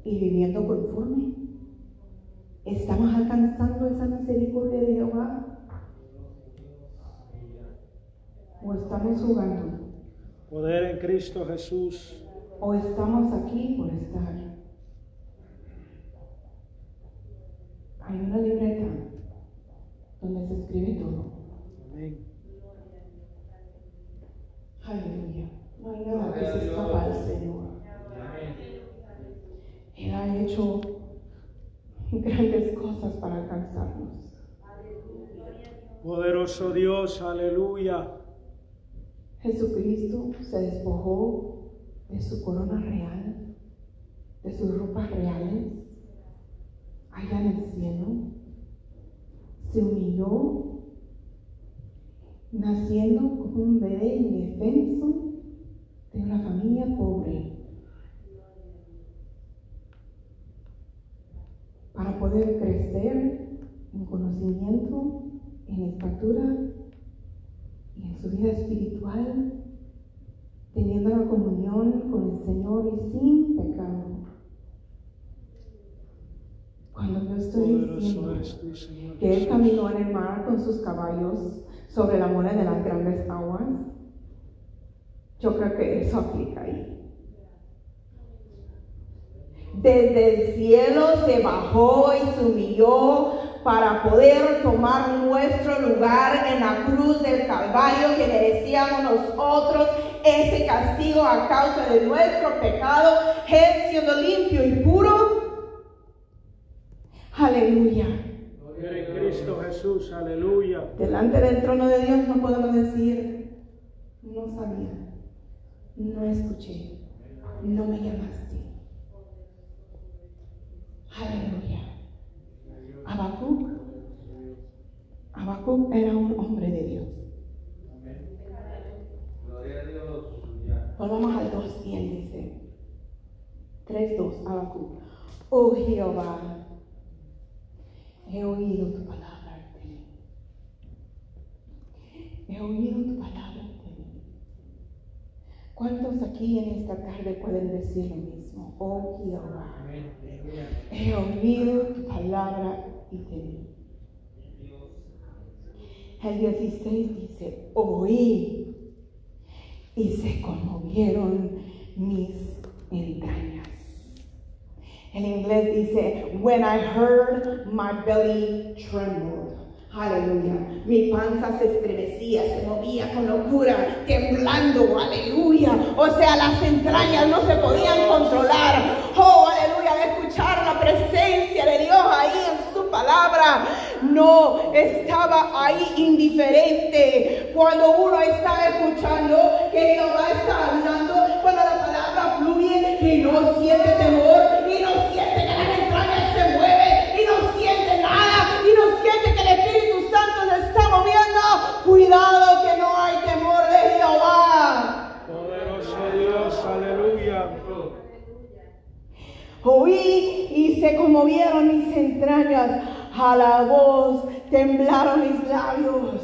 y 0.06 0.20
viviendo 0.20 0.68
conforme. 0.68 1.43
¿Estamos 2.66 3.14
alcanzando 3.14 3.88
esa 3.88 4.06
misericordia 4.06 4.80
de 4.80 4.94
Jehová? 4.94 5.46
¿O 8.62 8.74
estamos 8.74 9.22
jugando? 9.22 9.80
Poder 10.50 10.84
en 10.92 11.00
Cristo 11.00 11.46
Jesús. 11.46 12.24
¿O 12.62 12.74
estamos 12.74 13.34
aquí 13.34 13.76
por 13.78 13.90
estar? 13.90 14.34
Hay 18.00 18.20
una 18.20 18.38
libreta 18.38 18.86
donde 20.22 20.48
se 20.48 20.62
escribe 20.62 20.94
todo. 20.94 21.34
Amén. 21.92 22.18
Aleluya. 24.86 25.50
No 25.82 25.92
hay 25.92 26.06
nada 26.06 26.34
que 26.34 26.46
se 26.46 26.66
escapa 26.66 27.04
al 27.04 27.14
Señor. 27.26 27.64
Él 29.98 30.14
ha 30.14 30.38
hecho 30.38 30.82
grandes 32.22 32.78
cosas 32.78 33.14
para 33.16 33.38
alcanzarnos. 33.38 34.10
Poderoso 36.04 36.74
Dios. 36.74 37.22
Aleluya. 37.22 38.08
Jesucristo 39.42 40.32
se 40.42 40.60
despojó 40.60 41.72
de 42.10 42.22
su 42.22 42.44
corona 42.44 42.80
real, 42.82 43.56
de 44.44 44.54
sus 44.54 44.78
ropas 44.78 45.10
reales, 45.12 46.02
allá 47.12 47.42
en 47.42 47.48
el 47.48 47.72
cielo. 47.72 48.06
Se 49.72 49.80
humilló, 49.80 50.82
naciendo 52.52 53.22
como 53.22 53.64
un 53.64 53.80
bebé 53.80 54.16
indefenso 54.18 55.34
de 56.14 56.20
una 56.22 56.40
familia 56.42 56.86
pobre, 56.98 57.54
para 61.94 62.20
poder 62.34 62.60
crecer 62.60 63.48
en 63.94 64.06
conocimiento, 64.06 65.22
en 65.68 65.84
estatura 65.84 66.58
y 67.96 68.08
en 68.08 68.16
su 68.16 68.30
vida 68.32 68.54
espiritual, 68.54 69.54
teniendo 70.74 71.10
la 71.10 71.28
comunión 71.28 72.10
con 72.10 72.32
el 72.32 72.38
Señor 72.40 72.92
y 72.96 73.12
sin 73.12 73.56
pecado. 73.56 74.04
Cuando 76.92 77.24
yo 77.24 77.36
estoy 77.36 77.98
diciendo 78.00 78.34
que 79.20 79.38
Él 79.38 79.48
caminó 79.48 79.92
en 79.92 80.08
el 80.08 80.14
mar 80.14 80.46
con 80.46 80.60
sus 80.60 80.78
caballos 80.78 81.62
sobre 81.88 82.18
la 82.18 82.28
mole 82.28 82.56
de 82.56 82.64
las 82.64 82.84
grandes 82.84 83.30
aguas, 83.30 83.92
yo 85.40 85.56
creo 85.56 85.78
que 85.78 86.02
eso 86.02 86.18
aplica 86.20 86.62
ahí. 86.62 87.03
Desde 89.74 90.36
el 90.36 90.56
cielo 90.56 91.26
se 91.26 91.42
bajó 91.42 92.14
y 92.14 92.36
se 92.36 92.46
humilló 92.46 93.34
para 93.64 94.04
poder 94.04 94.62
tomar 94.62 95.10
nuestro 95.10 95.80
lugar 95.80 96.46
en 96.48 96.60
la 96.60 96.86
cruz 96.86 97.22
del 97.24 97.48
Calvario 97.48 98.16
que 98.18 98.28
merecíamos 98.28 99.04
nosotros 99.04 99.88
ese 100.26 100.66
castigo 100.66 101.24
a 101.24 101.48
causa 101.48 101.94
de 101.94 102.06
nuestro 102.06 102.60
pecado, 102.62 103.20
Él 103.48 103.90
siendo 103.90 104.22
limpio 104.22 104.66
y 104.66 104.72
puro. 104.84 105.44
Aleluya. 107.36 108.06
Poder 108.64 108.98
en 108.98 109.18
Cristo 109.18 109.62
Jesús, 109.66 110.14
aleluya. 110.14 110.82
Delante 110.98 111.42
del 111.42 111.62
trono 111.62 111.88
de 111.88 112.06
Dios 112.06 112.28
no 112.28 112.42
podemos 112.42 112.74
decir, 112.74 113.66
no 114.22 114.48
sabía, 114.48 114.92
no 115.96 116.24
escuché, 116.26 117.00
no 117.64 117.86
me 117.86 117.98
llamaste. 117.98 118.43
Aleluya. 121.16 121.82
Habacuc, 123.06 123.70
Habacuc 125.34 125.94
era 125.94 126.18
un 126.18 126.40
hombre 126.40 126.72
de 126.72 126.84
Dios. 126.84 127.08
Gloria 129.46 129.82
a 129.82 129.86
Dios. 129.86 130.26
Volvamos 130.98 131.36
al 131.36 131.52
2 131.52 131.86
y 131.86 131.96
él 131.96 132.10
dice, 132.10 132.62
3.2, 133.88 134.48
Habacuc. 134.48 135.02
Oh 135.50 135.76
Jehová, 135.76 136.66
he 138.28 138.44
oído 138.44 138.88
tu 138.88 139.06
palabra. 139.06 139.70
He 142.48 142.60
oído 142.60 143.04
tu 143.04 143.20
palabra. 143.20 143.53
¿Cuántos 145.76 146.22
aquí 146.22 146.60
en 146.60 146.82
esta 146.82 146.96
tarde 146.98 147.34
pueden 147.42 147.72
decir 147.72 148.06
lo 148.06 148.16
mismo? 148.16 148.76
Oh 148.78 149.20
Jehová, 149.24 149.76
he 150.92 151.16
oído 151.16 151.88
tu 151.88 152.06
palabra 152.06 152.86
y 153.12 153.18
te 153.18 153.36
vi. 153.36 153.68
El 156.24 156.40
16 156.40 157.22
dice, 157.22 157.72
oí 157.74 158.94
y 159.96 160.12
se 160.12 160.42
conmovieron 160.42 161.64
mis 161.98 162.36
entrañas. 162.92 163.68
En 165.14 165.26
inglés 165.26 165.76
dice, 165.76 166.40
when 166.42 166.64
I 166.64 166.78
heard 166.80 167.68
my 167.72 167.92
belly 168.06 168.76
trembled. 168.90 169.53
Aleluya. 169.96 170.56
Mi 170.86 171.12
panza 171.12 171.56
se 171.60 171.66
estremecía, 171.66 172.42
se 172.42 172.66
movía 172.68 173.14
con 173.14 173.28
locura, 173.28 174.04
temblando. 174.08 175.00
Aleluya. 175.00 175.72
O 175.96 176.08
sea, 176.18 176.36
las 176.36 176.64
entrañas 176.64 177.28
no 177.28 177.42
se 177.42 177.56
podían 177.58 178.08
controlar. 178.08 178.82
Oh, 179.16 179.48
aleluya. 179.48 179.92
Al 179.92 180.10
escuchar 180.10 180.66
la 180.66 180.80
presencia 180.80 181.66
de 181.66 181.78
Dios 181.78 182.06
ahí 182.12 182.32
en 182.32 182.74
su 182.74 182.90
palabra, 182.90 183.66
no 184.02 184.74
estaba 184.74 185.52
ahí 185.64 185.94
indiferente. 185.96 187.52
Cuando 187.54 187.92
uno 187.92 188.20
está 188.20 188.70
escuchando 188.70 189.38
que 189.72 189.80
Jehová 189.80 190.28
está 190.32 190.72
hablando, 190.72 191.14
cuando 191.44 191.62
la 191.62 191.86
palabra 191.86 192.38
fluye 192.40 192.98
y 193.00 193.22
no 193.22 193.62
siente 193.62 193.90
temor, 193.90 194.23
Oí 209.64 210.48
y 210.54 210.82
se 210.82 210.96
conmovieron 210.96 211.68
mis 211.68 211.96
entrañas, 211.96 212.84
a 213.16 213.36
la 213.38 213.62
voz 213.62 214.26
temblaron 214.50 215.22
mis 215.22 215.48
labios. 215.48 216.22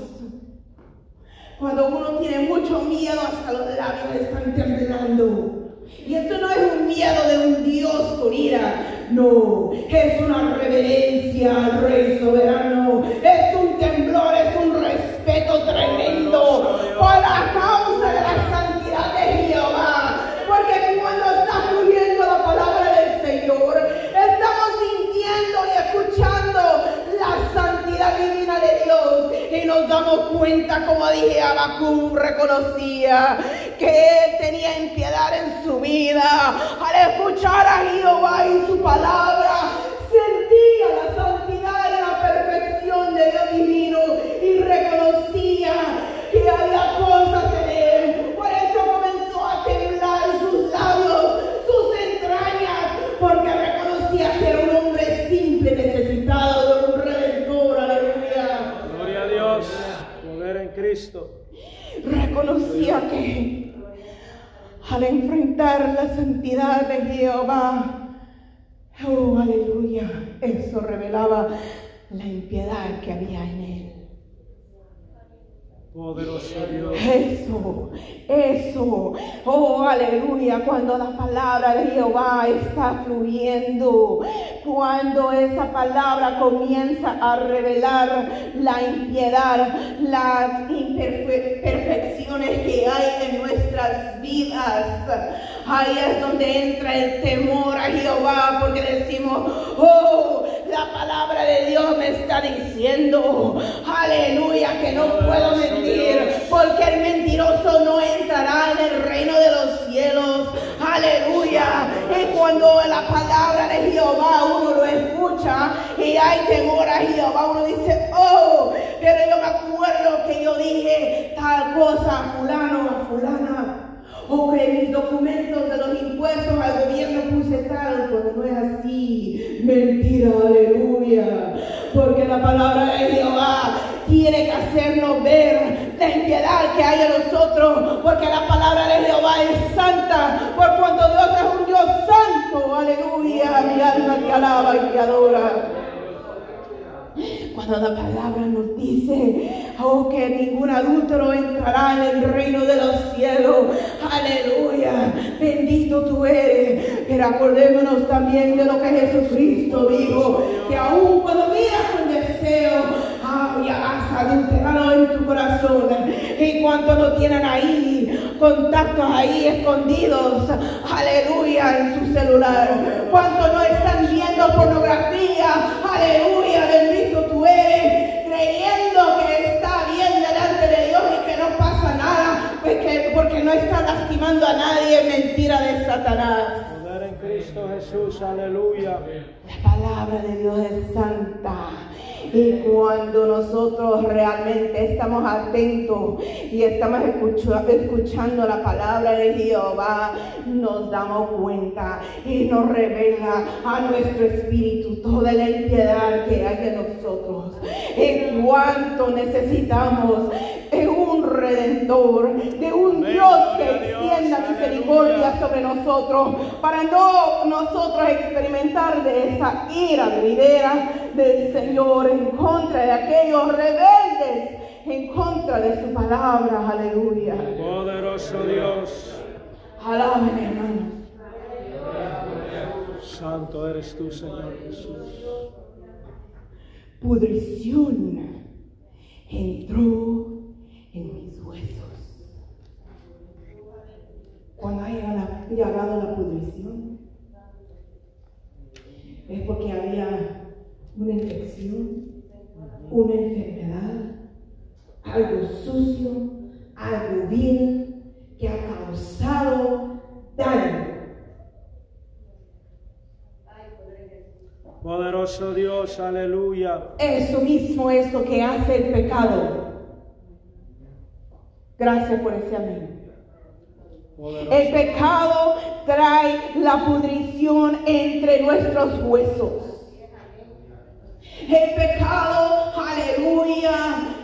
Cuando 1.58 1.88
uno 1.88 2.10
tiene 2.20 2.50
mucho 2.50 2.82
miedo, 2.82 3.20
hasta 3.22 3.54
los 3.54 3.66
labios 3.78 4.22
están 4.22 4.56
temblando. 4.56 5.60
Y 6.06 6.16
esto 6.16 6.38
no 6.38 6.50
es 6.50 6.58
un 6.58 6.88
miedo 6.88 7.28
de 7.28 7.48
un 7.48 7.64
Dios 7.64 8.02
con 8.22 8.34
ira, 8.34 9.08
no, 9.12 9.72
es 9.74 10.22
una 10.22 10.56
reverencia 10.56 11.66
al 11.66 11.82
Rey 11.82 12.20
soberano, 12.20 13.04
es 13.24 13.56
un 13.56 13.78
temblor, 13.80 14.34
es 14.36 14.66
un 14.66 14.84
respeto 14.84 15.64
tremendo 15.64 16.80
por 16.98 17.10
la 17.10 17.52
como 30.86 31.10
dije, 31.12 31.42
Abacú 31.42 32.16
reconocía 32.16 33.38
que 33.78 33.88
él 33.88 34.38
tenía 34.40 34.80
impiedad 34.80 35.32
en 35.34 35.64
su 35.64 35.80
vida. 35.80 36.24
Al 36.82 37.12
escuchar 37.12 37.68
a 37.68 37.78
Jehová 37.92 38.46
y 38.48 38.66
su 38.66 38.82
palabra, 38.82 39.72
sentía 40.10 40.90
la 41.06 41.24
santidad 41.24 41.86
y 41.88 42.02
la 42.02 42.22
perfección 42.22 43.16
de 43.16 43.32
Dios 43.32 43.52
que 62.98 63.74
al 64.90 65.04
enfrentar 65.04 65.94
la 65.94 66.16
santidad 66.16 66.88
de 66.88 67.14
Jehová, 67.14 68.10
oh 69.08 69.38
aleluya, 69.38 70.10
eso 70.42 70.80
revelaba 70.80 71.50
la 72.10 72.26
impiedad 72.26 73.00
que 73.02 73.14
había 73.14 73.44
en 73.44 73.62
él. 73.62 73.79
Poderoso 75.94 76.68
Dios. 76.72 76.94
Eso, 77.02 77.90
eso, 78.28 79.14
oh 79.44 79.82
aleluya, 79.82 80.60
cuando 80.64 81.00
la 81.00 81.18
palabra 81.18 81.74
de 81.74 81.88
Jehová 81.94 82.48
está 82.48 83.02
fluyendo, 83.04 84.20
cuando 84.64 85.32
esa 85.32 85.72
palabra 85.72 86.38
comienza 86.38 87.18
a 87.20 87.38
revelar 87.38 88.52
la 88.54 88.82
impiedad, 88.84 89.68
las 90.02 90.70
imperfecciones 90.70 92.60
que 92.60 92.86
hay 92.86 93.32
en 93.32 93.42
nuestras 93.42 94.22
vidas, 94.22 95.08
ahí 95.70 95.98
es 95.98 96.22
donde 96.22 96.64
entra 96.64 96.96
el 96.96 97.22
temor 97.22 97.78
a 97.78 97.84
Jehová, 97.84 98.58
porque 98.62 98.82
decimos, 98.82 99.52
oh, 99.78 100.46
la 100.68 100.92
palabra 100.92 101.44
de 101.44 101.66
Dios 101.68 101.98
me 101.98 102.08
está 102.10 102.42
diciendo, 102.42 103.62
aleluya, 103.86 104.82
que 104.82 104.92
no 104.94 105.06
puedo 105.20 105.56
mentir, 105.56 106.48
porque 106.50 106.84
el 106.84 107.02
mentiroso 107.02 107.84
no 107.84 108.02
entrará 108.02 108.72
en 108.72 108.86
el 108.86 109.04
reino 109.04 109.34
de 109.40 109.52
los 109.52 109.80
cielos, 109.90 110.48
aleluya. 110.80 111.88
Y 112.20 112.36
cuando 112.36 112.82
la 112.88 113.08
palabra 113.08 113.68
de 113.68 113.92
Jehová 113.92 114.46
uno 114.46 114.72
lo 114.72 114.86
escucha 114.86 115.74
y 115.98 116.18
hay 116.18 116.46
temor 116.48 116.88
a 116.88 116.98
Jehová, 116.98 117.52
uno 117.52 117.66
dice, 117.66 118.10
oh, 118.14 118.74
pero 119.00 119.30
yo 119.30 119.38
me 119.38 119.46
acuerdo 119.46 120.28
que 120.28 120.44
yo 120.44 120.56
dije 120.58 121.34
tal 121.36 121.74
cosa 121.76 122.34
fulano, 122.38 123.08
fulana. 123.10 123.59
O 124.32 124.52
mis 124.52 124.92
documentos 124.92 125.70
de 125.70 125.78
los 125.78 126.02
impuestos 126.04 126.54
al 126.62 126.86
gobierno 126.86 127.22
puse 127.32 127.58
tal, 127.64 128.10
cuando 128.12 128.34
no 128.36 128.44
es 128.44 128.58
así. 128.58 129.62
Mentira, 129.64 130.30
aleluya. 130.46 131.56
Porque 131.96 132.26
la 132.26 132.40
palabra 132.40 132.86
de 132.86 133.00
Jehová 133.08 133.74
tiene 134.08 134.46
que 134.46 134.52
hacernos 134.52 135.24
ver 135.24 135.96
la 135.98 136.10
impiedad 136.10 136.76
que 136.76 136.84
hay 136.84 137.00
en 137.02 137.24
nosotros. 137.24 138.00
Porque 138.04 138.26
la 138.26 138.48
palabra 138.48 138.88
de 138.88 139.06
Jehová 139.06 139.34
es 139.42 139.76
santa. 139.76 140.54
Por 140.56 140.78
cuanto 140.78 141.08
Dios 141.08 141.30
es 141.36 141.60
un 141.60 141.66
Dios 141.66 141.86
santo. 142.06 142.76
Aleluya. 142.76 143.62
Mi 143.74 143.82
alma 143.82 144.16
te 144.16 144.32
alaba 144.32 144.76
y 144.76 144.92
te 144.92 145.00
adora. 145.00 145.79
Cuando 147.56 147.78
la 147.78 147.96
palabra 147.96 148.46
nos 148.46 148.78
dice, 148.78 149.74
oh, 149.82 150.10
que 150.10 150.30
ningún 150.30 150.70
adúltero 150.70 151.34
entrará 151.34 152.10
en 152.10 152.18
el 152.18 152.30
reino 152.32 152.62
de 152.66 152.76
los 152.76 152.96
cielos. 153.16 153.66
Aleluya, 154.10 155.14
bendito 155.40 156.06
tú 156.06 156.26
eres. 156.26 157.06
Pero 157.08 157.26
acordémonos 157.26 158.08
también 158.08 158.56
de 158.56 158.66
lo 158.66 158.82
que 158.82 158.90
Jesucristo 158.90 159.88
dijo, 159.88 160.44
que 160.70 160.76
aún 160.76 161.22
cuando 161.22 161.48
miras 161.48 161.92
con 161.98 162.14
deseo, 162.14 162.84
ya 163.66 163.92
has 163.92 164.26
adulterado 164.26 164.92
en 164.94 165.18
tu 165.18 165.26
corazón. 165.26 165.90
Y 166.40 166.62
cuanto 166.62 166.96
no 166.96 167.14
tienen 167.14 167.46
ahí 167.46 168.36
contactos 168.40 169.06
ahí 169.14 169.48
escondidos, 169.48 170.50
aleluya, 170.90 171.78
en 171.78 172.00
su 172.00 172.14
celular. 172.14 173.08
Cuanto 173.12 173.54
no 173.54 173.62
están 173.62 174.08
viendo 174.10 174.48
pornografía, 174.56 175.54
aleluya, 175.84 176.66
bendito 176.66 177.22
tú 177.26 177.46
eres, 177.46 178.26
creyendo 178.28 179.20
que 179.20 179.56
está 179.56 179.86
bien 179.94 180.24
delante 180.24 180.68
de 180.68 180.88
Dios 180.88 181.04
y 181.12 181.30
que 181.30 181.38
no 181.38 181.50
pasa 181.58 181.96
nada, 181.96 182.52
porque, 182.62 183.12
porque 183.14 183.44
no 183.44 183.52
está 183.52 183.82
lastimando 183.82 184.48
a 184.48 184.54
nadie, 184.54 185.04
mentira 185.04 185.62
de 185.62 185.86
Satanás. 185.86 186.79
Cristo 187.40 187.70
Jesús, 187.74 188.22
aleluya. 188.22 189.00
La 189.48 189.72
palabra 189.72 190.22
de 190.28 190.42
Dios 190.42 190.60
es 190.60 190.94
santa. 190.94 191.56
Y 192.34 192.52
cuando 192.70 193.28
nosotros 193.28 194.04
realmente 194.04 194.92
estamos 194.92 195.24
atentos 195.26 196.22
y 196.52 196.64
estamos 196.64 197.02
escucha- 197.06 197.64
escuchando 197.70 198.46
la 198.46 198.62
palabra 198.62 199.12
de 199.14 199.34
Jehová, 199.36 200.12
nos 200.46 200.92
damos 200.92 201.30
cuenta 201.32 202.02
y 202.26 202.44
nos 202.44 202.68
revela 202.70 203.46
a 203.66 203.80
nuestro 203.90 204.26
espíritu 204.26 204.96
toda 205.02 205.32
la 205.32 205.50
impiedad 205.50 206.26
que 206.28 206.46
hay 206.46 206.68
en 206.68 206.76
nosotros. 206.76 207.54
En 208.00 208.46
cuanto 208.46 209.10
necesitamos 209.10 210.30
de 210.72 210.88
un 210.88 211.24
redentor, 211.24 212.34
de 212.34 212.72
un 212.72 213.04
Dios 213.04 213.58
que 213.58 213.70
extienda 213.76 214.40
misericordia 214.50 215.38
sobre 215.40 215.62
nosotros 215.62 216.36
para 216.62 216.84
no 216.84 217.44
nosotros 217.46 218.08
experimentar 218.10 219.04
de 219.04 219.36
esa 219.36 219.68
ira 219.70 220.08
venidera 220.08 220.92
del 221.14 221.52
Señor 221.52 222.10
en 222.10 222.26
contra 222.38 222.86
de 222.86 222.92
aquellos 222.92 223.48
rebeldes, 223.50 224.60
en 224.86 225.08
contra 225.10 225.60
de 225.60 225.82
su 225.82 225.94
palabra. 225.94 226.70
Aleluya. 226.70 227.36
Poderoso 227.58 228.44
Dios, 228.44 229.22
Alaben, 229.86 230.38
hermanos. 230.40 230.94
santo 233.04 233.68
eres 233.68 233.98
tú, 233.98 234.10
Señor 234.10 234.54
Jesús. 234.66 235.59
Pudrición 237.00 238.20
entró 239.30 240.54
en 240.94 241.14
mis 241.14 241.42
huesos. 241.42 242.28
Cuando 244.58 244.84
haya 244.84 245.48
llegado 245.50 246.04
la 246.04 246.16
pudrición, 246.16 247.00
es 249.30 249.42
porque 249.48 249.72
había 249.72 250.52
una 250.98 251.14
infección, 251.14 252.24
una 252.92 253.14
enfermedad, 253.14 254.16
algo 255.04 255.48
sucio, 255.64 256.10
algo 256.76 257.28
vil 257.30 258.04
que 258.38 258.50
ha 258.50 258.58
causado 258.58 260.02
daño. 260.36 260.99
Poderoso 264.84 265.54
Dios, 265.54 266.00
aleluya. 266.00 266.82
Eso 267.00 267.42
mismo 267.42 267.92
es 267.92 268.14
lo 268.14 268.24
que 268.24 268.42
hace 268.42 268.78
el 268.78 268.94
pecado. 268.94 269.74
Gracias 271.78 272.22
por 272.22 272.34
ese 272.34 272.56
amén. 272.56 273.12
Poderoso. 274.16 274.52
El 274.52 274.72
pecado 274.72 275.56
trae 275.86 276.40
la 276.56 276.86
pudrición 276.86 277.80
entre 277.86 278.42
nuestros 278.42 279.04
huesos. 279.04 279.64
El 281.42 281.76
pecado, 281.76 282.74
aleluya, 282.78 283.74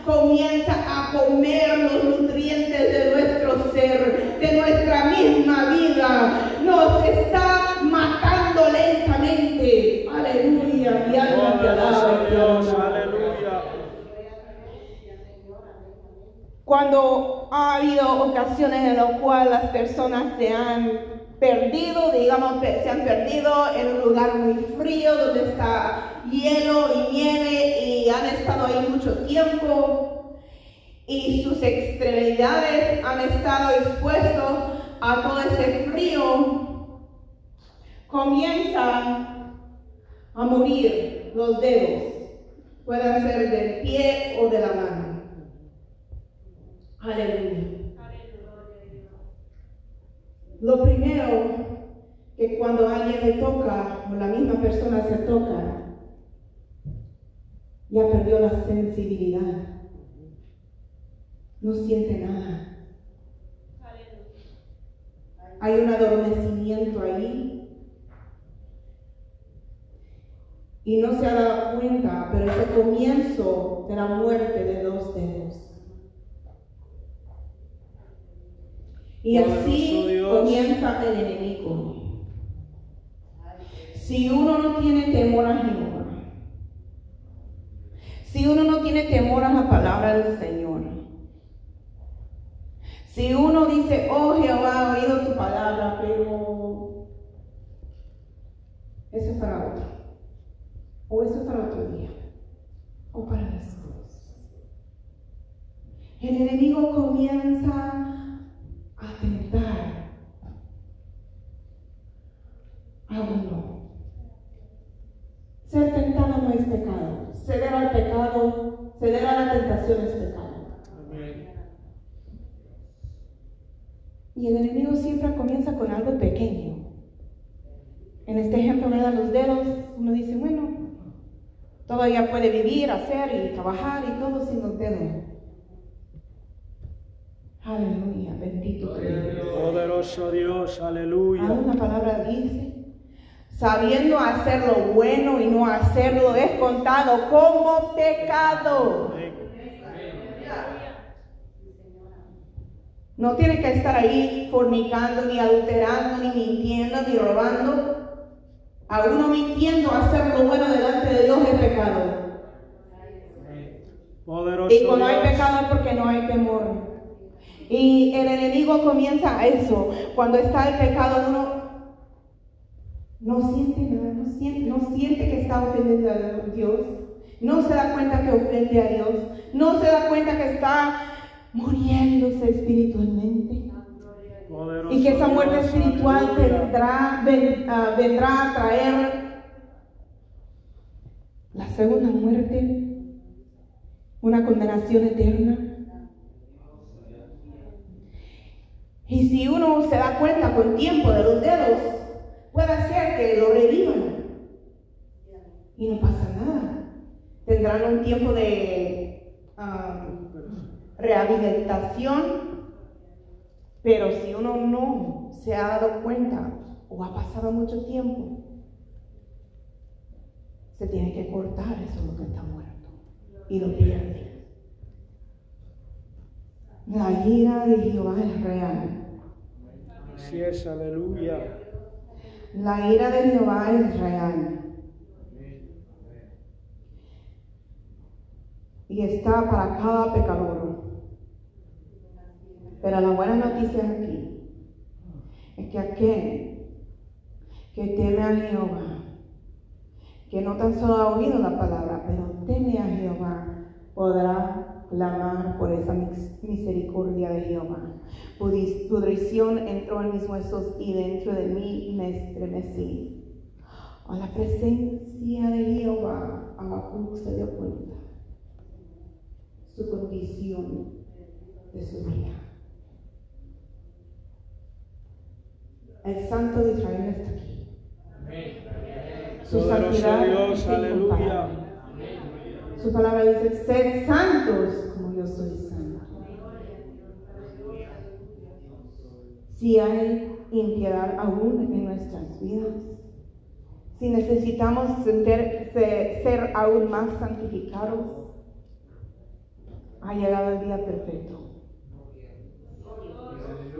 comienza 0.06 0.72
a 0.72 1.12
comer 1.12 1.78
los 1.78 2.04
nutrientes 2.04 2.92
de 2.92 3.10
nuestro 3.10 3.72
ser, 3.72 4.38
de 4.40 4.52
nuestra 4.52 5.04
misma 5.06 5.74
vida. 5.74 6.40
Nos 6.62 7.04
está 7.04 7.76
matando 7.82 8.70
lentamente. 8.70 9.15
Cuando 16.66 17.48
ha 17.52 17.76
habido 17.76 18.24
ocasiones 18.24 18.82
en 18.82 18.96
las 18.96 19.20
cuales 19.20 19.50
las 19.50 19.70
personas 19.70 20.36
se 20.36 20.52
han 20.52 20.90
perdido, 21.38 22.10
digamos, 22.10 22.60
se 22.60 22.90
han 22.90 23.04
perdido 23.04 23.52
en 23.72 23.86
un 23.86 24.00
lugar 24.00 24.34
muy 24.34 24.54
frío 24.76 25.14
donde 25.14 25.50
está 25.50 26.24
hielo 26.28 26.88
y 26.92 27.12
nieve 27.12 27.78
y 27.86 28.08
han 28.08 28.26
estado 28.26 28.66
ahí 28.66 28.84
mucho 28.88 29.16
tiempo 29.28 30.40
y 31.06 31.44
sus 31.44 31.62
extremidades 31.62 33.04
han 33.04 33.20
estado 33.20 33.70
expuestos 33.70 34.58
a 35.00 35.22
todo 35.22 35.40
ese 35.42 35.88
frío, 35.92 36.98
comienzan 38.08 39.54
a 40.34 40.44
morir 40.44 41.30
los 41.32 41.60
dedos, 41.60 42.12
pueden 42.84 43.22
ser 43.22 43.50
del 43.52 43.82
pie 43.82 44.36
o 44.40 44.48
de 44.48 44.58
la 44.58 44.66
mano. 44.72 45.05
Aleluya. 47.06 47.62
Lo 50.60 50.82
primero 50.82 51.26
que 52.36 52.58
cuando 52.58 52.88
alguien 52.88 53.20
le 53.20 53.32
toca 53.40 54.06
o 54.10 54.14
la 54.14 54.26
misma 54.26 54.60
persona 54.60 55.02
se 55.02 55.16
toca, 55.18 55.94
ya 57.90 58.10
perdió 58.10 58.40
la 58.40 58.64
sensibilidad. 58.64 59.68
No 61.60 61.74
siente 61.74 62.18
nada. 62.18 62.88
Hay 65.60 65.80
un 65.80 65.88
adormecimiento 65.88 67.02
ahí. 67.02 67.52
Y 70.84 71.02
no 71.02 71.18
se 71.18 71.26
ha 71.26 71.34
dado 71.34 71.78
cuenta, 71.78 72.30
pero 72.32 72.50
es 72.50 72.58
el 72.58 72.82
comienzo 72.82 73.86
de 73.88 73.96
la 73.96 74.06
muerte 74.06 74.64
de 74.64 74.82
los 74.84 75.14
dedos. 75.14 75.45
Y 79.26 79.38
así 79.38 80.22
comienza 80.22 81.04
el 81.04 81.18
enemigo. 81.18 81.96
Si 83.96 84.30
uno 84.30 84.58
no 84.58 84.76
tiene 84.76 85.10
temor 85.10 85.46
a 85.46 85.64
Jehová, 85.64 86.06
si 88.24 88.46
uno 88.46 88.62
no 88.62 88.82
tiene 88.82 89.02
temor 89.02 89.42
a 89.42 89.52
la 89.52 89.68
palabra 89.68 90.16
del 90.16 90.38
Señor, 90.38 90.82
si 93.08 93.34
uno 93.34 93.66
dice, 93.66 94.06
oh 94.12 94.40
Jehová, 94.40 94.96
he 94.96 95.00
oído 95.02 95.26
tu 95.26 95.36
palabra, 95.36 95.98
pero 96.00 97.08
eso 99.10 99.30
es 99.32 99.38
para 99.38 99.66
otro, 99.66 99.86
o 101.08 101.22
eso 101.24 101.40
es 101.40 101.46
para 101.48 101.64
otro 101.64 101.90
día, 101.90 102.10
o 103.10 103.26
para 103.26 103.42
después. 103.50 104.62
El 106.20 106.42
enemigo 106.42 106.94
comienza 106.94 108.06
a 108.98 109.20
tentar 109.20 110.10
a 113.08 113.20
uno. 113.20 113.90
Ser 115.64 115.94
tentado 115.94 116.42
no 116.42 116.50
es 116.50 116.64
pecado. 116.66 117.32
Ceder 117.34 117.74
al 117.74 117.90
pecado, 117.92 118.94
ceder 118.98 119.26
a 119.26 119.44
la 119.44 119.52
tentación 119.52 120.00
es 120.04 120.12
pecado. 120.12 120.46
Amén. 120.98 121.48
Y 124.36 124.46
el 124.48 124.56
enemigo 124.58 124.94
siempre 124.94 125.34
comienza 125.34 125.72
con 125.76 125.90
algo 125.90 126.18
pequeño. 126.18 126.76
En 128.26 128.38
este 128.38 128.60
ejemplo, 128.60 128.90
¿verdad? 128.90 129.14
Los 129.14 129.32
dedos, 129.32 129.66
uno 129.96 130.12
dice, 130.12 130.36
bueno, 130.36 130.68
todavía 131.86 132.30
puede 132.30 132.50
vivir, 132.50 132.90
hacer 132.90 133.50
y 133.50 133.54
trabajar 133.54 134.04
y 134.06 134.20
todo 134.20 134.44
sin 134.46 134.60
los 134.60 134.78
dedos. 134.78 135.24
Aleluya, 137.64 138.34
bendito 138.38 138.96
eres. 138.98 139.36
Poderoso 139.40 140.30
Dios, 140.30 140.80
Ahora 140.80 141.00
aleluya. 141.00 141.42
una 141.44 141.74
palabra 141.74 142.24
dice, 142.24 142.74
sabiendo 143.56 144.18
hacer 144.18 144.66
lo 144.66 144.92
bueno 144.92 145.40
y 145.40 145.46
no 145.46 145.66
hacerlo 145.66 146.34
es 146.36 146.52
contado 146.60 147.28
como 147.30 147.94
pecado. 147.96 149.12
Amén. 149.14 149.32
No 153.16 153.34
tiene 153.36 153.60
que 153.60 153.72
estar 153.72 153.96
ahí 153.96 154.48
fornicando, 154.50 155.24
ni 155.24 155.38
adulterando, 155.38 156.22
ni 156.22 156.34
mintiendo, 156.34 156.98
ni 157.08 157.16
robando. 157.16 157.96
A 158.88 159.04
uno 159.04 159.28
mintiendo, 159.28 159.90
hacer 159.90 160.38
lo 160.38 160.46
bueno 160.46 160.66
delante 160.68 161.14
de 161.14 161.24
Dios 161.24 161.38
es 161.48 161.58
pecado. 161.58 162.26
Poderoso 164.26 164.74
Y 164.74 164.86
cuando 164.86 165.06
hay 165.06 165.30
pecado 165.30 165.60
es 165.62 165.68
porque 165.68 165.94
no 165.94 166.08
hay 166.08 166.26
temor. 166.26 166.62
Y 167.68 168.14
el 168.14 168.28
enemigo 168.28 168.82
comienza 168.82 169.38
a 169.38 169.46
eso. 169.46 169.90
Cuando 170.14 170.38
está 170.38 170.68
el 170.68 170.88
pecado, 170.88 171.24
uno 171.28 171.56
no 173.20 173.54
siente 173.54 173.80
nada, 173.80 174.12
no 174.12 174.38
siente, 174.38 174.60
no 174.60 174.94
siente 174.94 175.30
que 175.30 175.40
está 175.40 175.62
ofendiendo 175.62 176.10
a 176.10 176.54
Dios. 176.54 176.80
No 177.40 177.62
se 177.62 177.74
da 177.74 177.94
cuenta 177.94 178.22
que 178.22 178.32
ofende 178.32 178.80
a 178.80 178.88
Dios. 178.88 179.14
No 179.54 179.80
se 179.80 179.86
da 179.86 180.08
cuenta 180.08 180.36
que 180.36 180.54
está 180.54 181.15
muriéndose 181.56 182.50
espiritualmente. 182.50 183.70
Y 184.90 185.02
que 185.02 185.08
esa 185.10 185.28
muerte 185.28 185.60
espiritual 185.60 186.30
vendrá, 186.36 187.22
ven- 187.24 187.64
ah, 187.68 187.94
vendrá 187.98 188.28
a 188.50 188.54
traer 188.54 189.26
la 191.54 191.68
segunda 191.70 192.08
muerte, 192.10 192.84
una 194.20 194.44
condenación 194.44 195.04
eterna. 195.04 195.58
Y 199.08 199.28
si 199.28 199.48
uno 199.48 199.82
se 199.88 199.96
da 199.96 200.18
cuenta 200.18 200.54
con 200.54 200.76
tiempo 200.76 201.10
de 201.10 201.22
los 201.22 201.40
dedos, 201.40 201.78
puede 202.52 202.76
ser 202.88 203.16
que 203.16 203.40
lo 203.40 203.52
revivan 203.52 204.16
y 205.76 205.88
no 205.88 206.00
pasa 206.00 206.28
nada. 206.38 206.84
Tendrán 207.46 207.94
un 207.98 208.04
tiempo 208.04 208.32
de 208.32 209.32
ah, 209.56 210.06
rehabilitación 210.98 212.46
pero 213.86 214.10
si 214.10 214.34
uno 214.34 214.56
no 214.56 215.30
se 215.44 215.54
ha 215.54 215.68
dado 215.68 216.02
cuenta 216.02 216.50
o 216.88 217.04
ha 217.04 217.14
pasado 217.14 217.52
mucho 217.52 217.84
tiempo, 217.84 218.42
se 220.72 220.88
tiene 220.88 221.12
que 221.12 221.30
cortar 221.30 221.80
eso 221.84 222.04
lo 222.04 222.16
que 222.16 222.24
está 222.24 222.42
muerto 222.42 222.88
y 223.48 223.60
lo 223.60 223.78
pierde. 223.78 224.42
La 226.88 227.24
ira 227.28 227.64
de 227.64 227.76
Jehová 227.76 228.16
es 228.18 228.42
real. 228.42 229.20
Así 230.16 230.40
es, 230.40 230.66
aleluya. 230.66 231.60
La 232.54 232.92
ira 232.92 233.08
de 233.12 233.22
Jehová 233.30 233.70
es 233.70 234.00
real. 234.00 234.76
Y 238.88 239.02
está 239.02 239.48
para 239.48 239.76
cada 239.76 240.12
pecador. 240.12 240.85
Pero 242.82 243.00
la 243.00 243.10
buena 243.10 243.36
noticia 243.36 243.90
aquí 243.90 244.40
es 245.56 245.70
que 245.70 245.78
aquel 245.78 246.66
que 247.74 247.86
teme 247.88 248.22
a 248.22 248.36
Jehová, 248.36 249.04
que 250.30 250.40
no 250.40 250.56
tan 250.56 250.74
solo 250.74 250.94
ha 250.94 251.16
oído 251.18 251.38
la 251.38 251.58
palabra, 251.58 252.04
pero 252.06 252.44
teme 252.46 252.78
a 252.78 252.84
Jehová, 252.86 253.66
podrá 253.94 254.84
clamar 254.90 255.58
por 255.58 255.72
esa 255.72 255.92
mis- 255.94 256.42
misericordia 256.42 257.30
de 257.30 257.40
Jehová. 257.42 257.94
Pudrición 258.38 259.58
entró 259.58 260.02
en 260.02 260.12
mis 260.12 260.28
huesos 260.28 260.76
y 260.78 260.92
dentro 260.94 261.32
de 261.32 261.46
mí 261.46 261.94
me 261.96 262.28
estremecí. 262.28 263.24
A 264.06 264.16
la 264.16 264.32
presencia 264.32 265.50
de 265.50 265.64
Jehová, 265.80 266.54
Habacuc 266.58 267.16
se 267.16 267.34
dio 267.34 267.50
cuenta 267.56 267.94
su 269.74 269.90
condición 269.90 270.66
de 271.74 271.82
su 271.82 271.98
vida. 272.04 272.45
El 276.06 276.28
Santo 276.28 276.62
de 276.64 276.72
Israel 276.72 277.14
está 277.16 277.30
aquí. 277.30 277.68
Su 279.44 279.60
santidad 279.62 280.24
Dios, 280.26 280.60
es 280.60 280.68
aleluya. 280.68 281.04
incomparable. 281.04 281.58
Su 282.78 282.92
palabra 282.92 283.24
dice, 283.24 283.64
sed 283.64 284.06
santos 284.06 284.92
como 284.94 285.14
yo 285.16 285.26
soy 285.26 285.56
santo. 285.68 286.00
Si 289.50 289.78
hay 289.80 290.32
impiedad 290.50 291.16
aún 291.18 291.60
en 291.72 291.84
nuestras 291.86 292.40
vidas, 292.40 293.00
si 293.98 294.10
necesitamos 294.10 295.02
ser, 295.04 295.70
ser- 295.72 296.22
ser 296.22 296.50
aún 296.54 296.90
más 296.90 297.18
santificados, 297.18 298.30
ha 300.02 300.14
llegado 300.14 300.50
el 300.52 300.64
día 300.66 300.84
perfecto. 300.84 301.45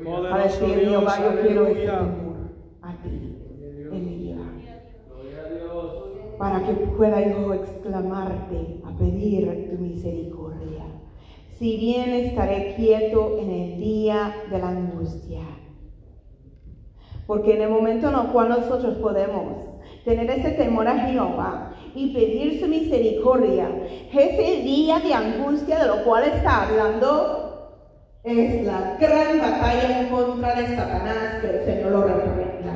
Para 0.06 0.44
decir, 0.44 0.80
Dios, 0.80 0.88
Jehová, 0.88 1.16
yo 1.18 1.40
quiero 1.40 1.66
aleluya. 1.66 1.98
temor 1.98 2.36
a 2.82 2.92
ti 3.02 3.38
en 3.92 4.04
mi 4.04 4.16
vida. 4.16 4.36
Para 6.38 6.64
que 6.64 6.72
pueda 6.72 7.20
yo 7.28 7.54
exclamarte 7.54 8.82
a 8.84 8.96
pedir 8.96 9.70
tu 9.70 9.82
misericordia. 9.82 10.84
Si 11.58 11.76
bien 11.78 12.10
estaré 12.10 12.74
quieto 12.76 13.38
en 13.40 13.50
el 13.50 13.80
día 13.80 14.34
de 14.50 14.58
la 14.58 14.68
angustia. 14.68 15.42
Porque 17.26 17.56
en 17.56 17.62
el 17.62 17.70
momento 17.70 18.08
en 18.08 18.14
el 18.14 18.32
cual 18.32 18.50
nosotros 18.50 18.98
podemos 18.98 19.56
tener 20.04 20.30
ese 20.30 20.52
temor 20.52 20.86
a 20.86 20.98
Jehová 21.08 21.74
y 21.96 22.14
pedir 22.14 22.60
su 22.60 22.68
misericordia, 22.68 23.68
ese 24.12 24.62
día 24.62 25.00
de 25.00 25.12
angustia 25.12 25.80
de 25.80 25.86
lo 25.88 26.04
cual 26.04 26.24
está 26.24 26.68
hablando 26.68 27.45
es 28.26 28.64
la 28.64 28.96
gran 28.98 29.38
batalla 29.38 30.00
en 30.00 30.08
contra 30.08 30.54
de 30.56 30.76
Satanás, 30.76 31.40
que 31.40 31.46
el 31.46 31.64
Señor 31.64 31.92
lo 31.92 32.02
reprenda. 32.02 32.72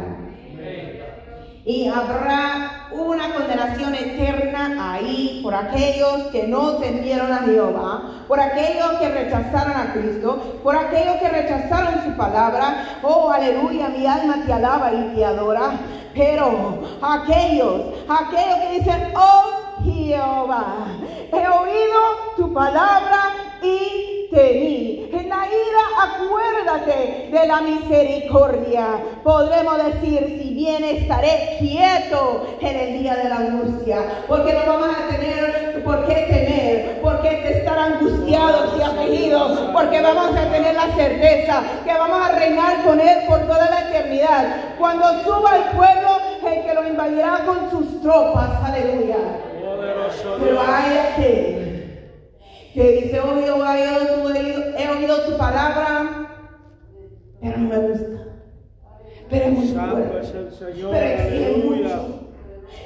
Y 1.65 1.89
habrá 1.89 2.89
una 2.93 3.35
condenación 3.35 3.95
eterna 3.97 4.95
ahí 4.95 5.41
por 5.43 5.53
aquellos 5.53 6.29
que 6.31 6.47
no 6.47 6.77
temieron 6.77 7.33
a 7.33 7.39
Jehová, 7.39 8.25
por 8.29 8.39
aquellos 8.39 8.93
que 9.01 9.09
rechazaron 9.09 9.73
a 9.73 9.93
Cristo, 9.93 10.61
por 10.63 10.77
aquellos 10.77 11.17
que 11.17 11.29
rechazaron 11.29 12.05
su 12.05 12.17
palabra. 12.17 13.01
Oh, 13.03 13.31
aleluya, 13.31 13.89
mi 13.89 14.07
alma 14.07 14.37
te 14.47 14.53
alaba 14.53 14.93
y 14.93 15.17
te 15.17 15.25
adora. 15.25 15.73
Pero 16.15 16.79
aquellos, 17.03 17.87
aquellos 18.09 18.59
que 18.59 18.79
dicen, 18.79 19.13
oh 19.17 19.83
Jehová, 19.83 20.87
he 21.33 21.49
oído 21.49 22.01
tu 22.37 22.53
palabra 22.53 23.33
y 23.63 24.10
temí. 24.31 25.09
En 25.13 25.29
la 25.29 25.47
ira 25.47 25.85
acuérdate 26.03 27.29
de 27.31 27.47
la 27.47 27.61
misericordia. 27.61 28.87
Podremos 29.23 29.77
decir, 29.85 30.39
si 30.41 30.55
bien 30.55 30.85
estaré 30.85 31.57
quieto 31.59 32.57
en 32.61 32.77
el 32.77 33.03
día 33.03 33.17
de 33.17 33.29
la 33.29 33.37
angustia, 33.37 33.99
porque 34.29 34.53
no 34.53 34.61
vamos 34.67 34.89
a 34.97 35.09
tener 35.15 35.83
por 35.85 36.07
qué 36.07 36.15
temer, 36.15 37.01
por 37.03 37.21
qué 37.23 37.59
estar 37.59 37.79
angustiados 37.79 38.79
y 38.79 38.83
afligidos, 38.83 39.59
porque 39.73 40.01
vamos 40.01 40.37
a 40.37 40.51
tener 40.51 40.75
la 40.75 40.95
certeza 40.95 41.63
que 41.85 41.93
vamos 41.93 42.21
a 42.21 42.33
reinar 42.33 42.85
con 42.85 43.01
Él 43.01 43.19
por 43.27 43.41
toda 43.41 43.69
la 43.71 43.89
eternidad. 43.89 44.77
Cuando 44.79 45.23
suba 45.25 45.57
el 45.57 45.77
pueblo, 45.77 46.19
el 46.47 46.65
que 46.65 46.75
lo 46.75 46.87
invadirá 46.87 47.45
con 47.45 47.71
sus 47.71 48.01
tropas, 48.03 48.51
aleluya. 48.65 49.17
Pero 50.39 50.61
hay 50.61 50.99
aquel 50.99 51.70
que 52.75 53.03
dice, 53.03 53.21
oh 53.21 53.41
Jehová, 53.41 53.79
he 53.79 53.89
oído, 53.89 54.23
tu, 54.23 54.29
he 54.31 54.89
oído 54.91 55.21
tu 55.23 55.37
palabra, 55.37 56.29
pero 57.41 57.59
no 57.59 57.69
me 57.69 57.79
gusta. 57.79 58.27
Pero 59.29 59.45
es 59.45 59.53
muy 59.53 59.69
Santo 59.69 59.97
fuerte. 59.97 60.21
es 60.21 60.59
Pero 60.59 61.07
exige 61.07 61.63
mucho. 61.65 62.21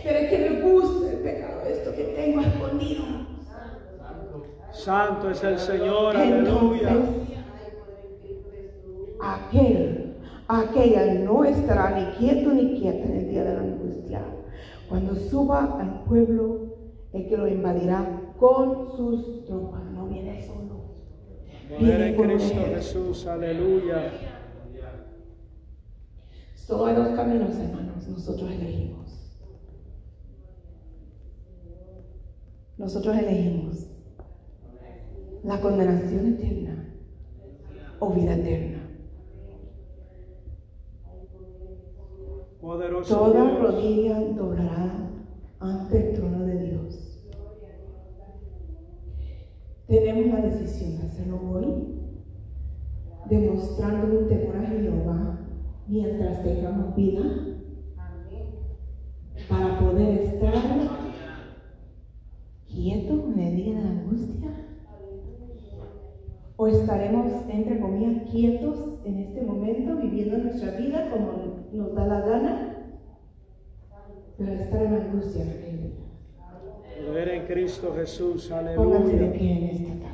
Pero 0.03 0.19
es 0.19 0.31
que 0.31 0.39
me 0.39 0.61
gusta 0.61 1.11
el 1.11 1.19
pecado, 1.19 1.63
esto 1.67 1.95
que 1.95 2.05
tengo 2.05 2.41
escondido. 2.41 3.05
Santo 4.73 5.31
es 5.31 5.45
el 5.45 5.59
Señor, 5.59 6.17
aleluya. 6.17 6.97
Aquel, 9.21 10.17
aquella 10.49 11.15
no 11.15 11.45
estará 11.45 11.91
ni 11.91 12.05
quieto 12.17 12.51
ni 12.51 12.79
quieta 12.79 13.05
en 13.05 13.17
el 13.17 13.29
día 13.31 13.45
de 13.45 13.55
la 13.55 13.61
angustia. 13.61 14.21
Cuando 14.89 15.15
suba 15.15 15.79
al 15.81 16.05
pueblo, 16.05 16.75
el 17.13 17.29
que 17.29 17.37
lo 17.37 17.49
invadirá 17.49 18.24
con 18.45 18.87
sus 18.95 19.47
tropas, 19.47 19.85
no 19.93 20.07
viene 20.07 20.47
solo. 20.47 20.97
Viene 21.81 22.09
en 22.09 22.15
con 22.15 22.29
Cristo. 22.29 22.61
Jesús, 22.61 23.27
aleluya. 23.27 24.13
Solo 26.55 26.87
hay 26.87 26.95
dos 26.95 27.09
caminos, 27.17 27.57
hermanos, 27.57 28.07
nosotros 28.07 28.51
elegimos. 28.51 29.35
Nosotros 32.77 33.17
elegimos 33.17 33.87
la 35.43 35.61
condenación 35.63 36.35
eterna 36.35 36.95
o 37.99 38.11
vida 38.13 38.35
eterna. 38.35 38.91
Poderoso 42.61 43.17
Toda 43.17 43.59
rodilla 43.59 44.21
doblará 44.21 45.11
ante 45.61 46.11
el 46.11 46.15
trono 46.15 46.45
de 46.45 46.59
Dios. 46.59 46.94
Tenemos 49.87 50.27
la 50.27 50.47
decisión 50.47 50.97
de 50.97 51.07
hacerlo 51.07 51.41
hoy, 51.51 51.75
demostrando 53.29 54.19
un 54.19 54.29
temor 54.29 54.57
a 54.57 54.67
Jehová 54.67 55.41
mientras 55.87 56.43
tengamos 56.43 56.97
vida, 56.97 57.23
para 59.47 59.79
poder 59.79 60.23
estar 60.23 60.55
quieto 62.67 63.33
en 63.35 63.39
el 63.39 63.57
día 63.57 63.77
de 63.77 63.83
la 63.83 63.91
angustia, 63.91 64.51
o 66.57 66.67
estaremos, 66.67 67.27
entre 67.51 67.79
comillas, 67.79 68.31
quietos 68.31 69.01
en 69.05 69.19
este 69.19 69.43
momento, 69.43 69.97
viviendo 69.97 70.39
nuestra 70.39 70.79
vida 70.79 71.11
como 71.11 71.67
nos 71.75 71.95
da 71.95 72.07
la 72.07 72.21
gana, 72.21 72.77
pero 74.39 74.53
estar 74.55 74.83
en 74.83 74.95
angustia. 74.95 75.45
Poder 77.07 77.29
en 77.29 77.47
Cristo 77.47 77.95
Jesús. 77.97 78.49
Pónganse 78.49 79.13
de 79.17 79.25
Aleluya. 79.25 79.33
pie 79.33 79.51
en 79.53 79.65
esta 79.65 80.07
tarde. 80.07 80.14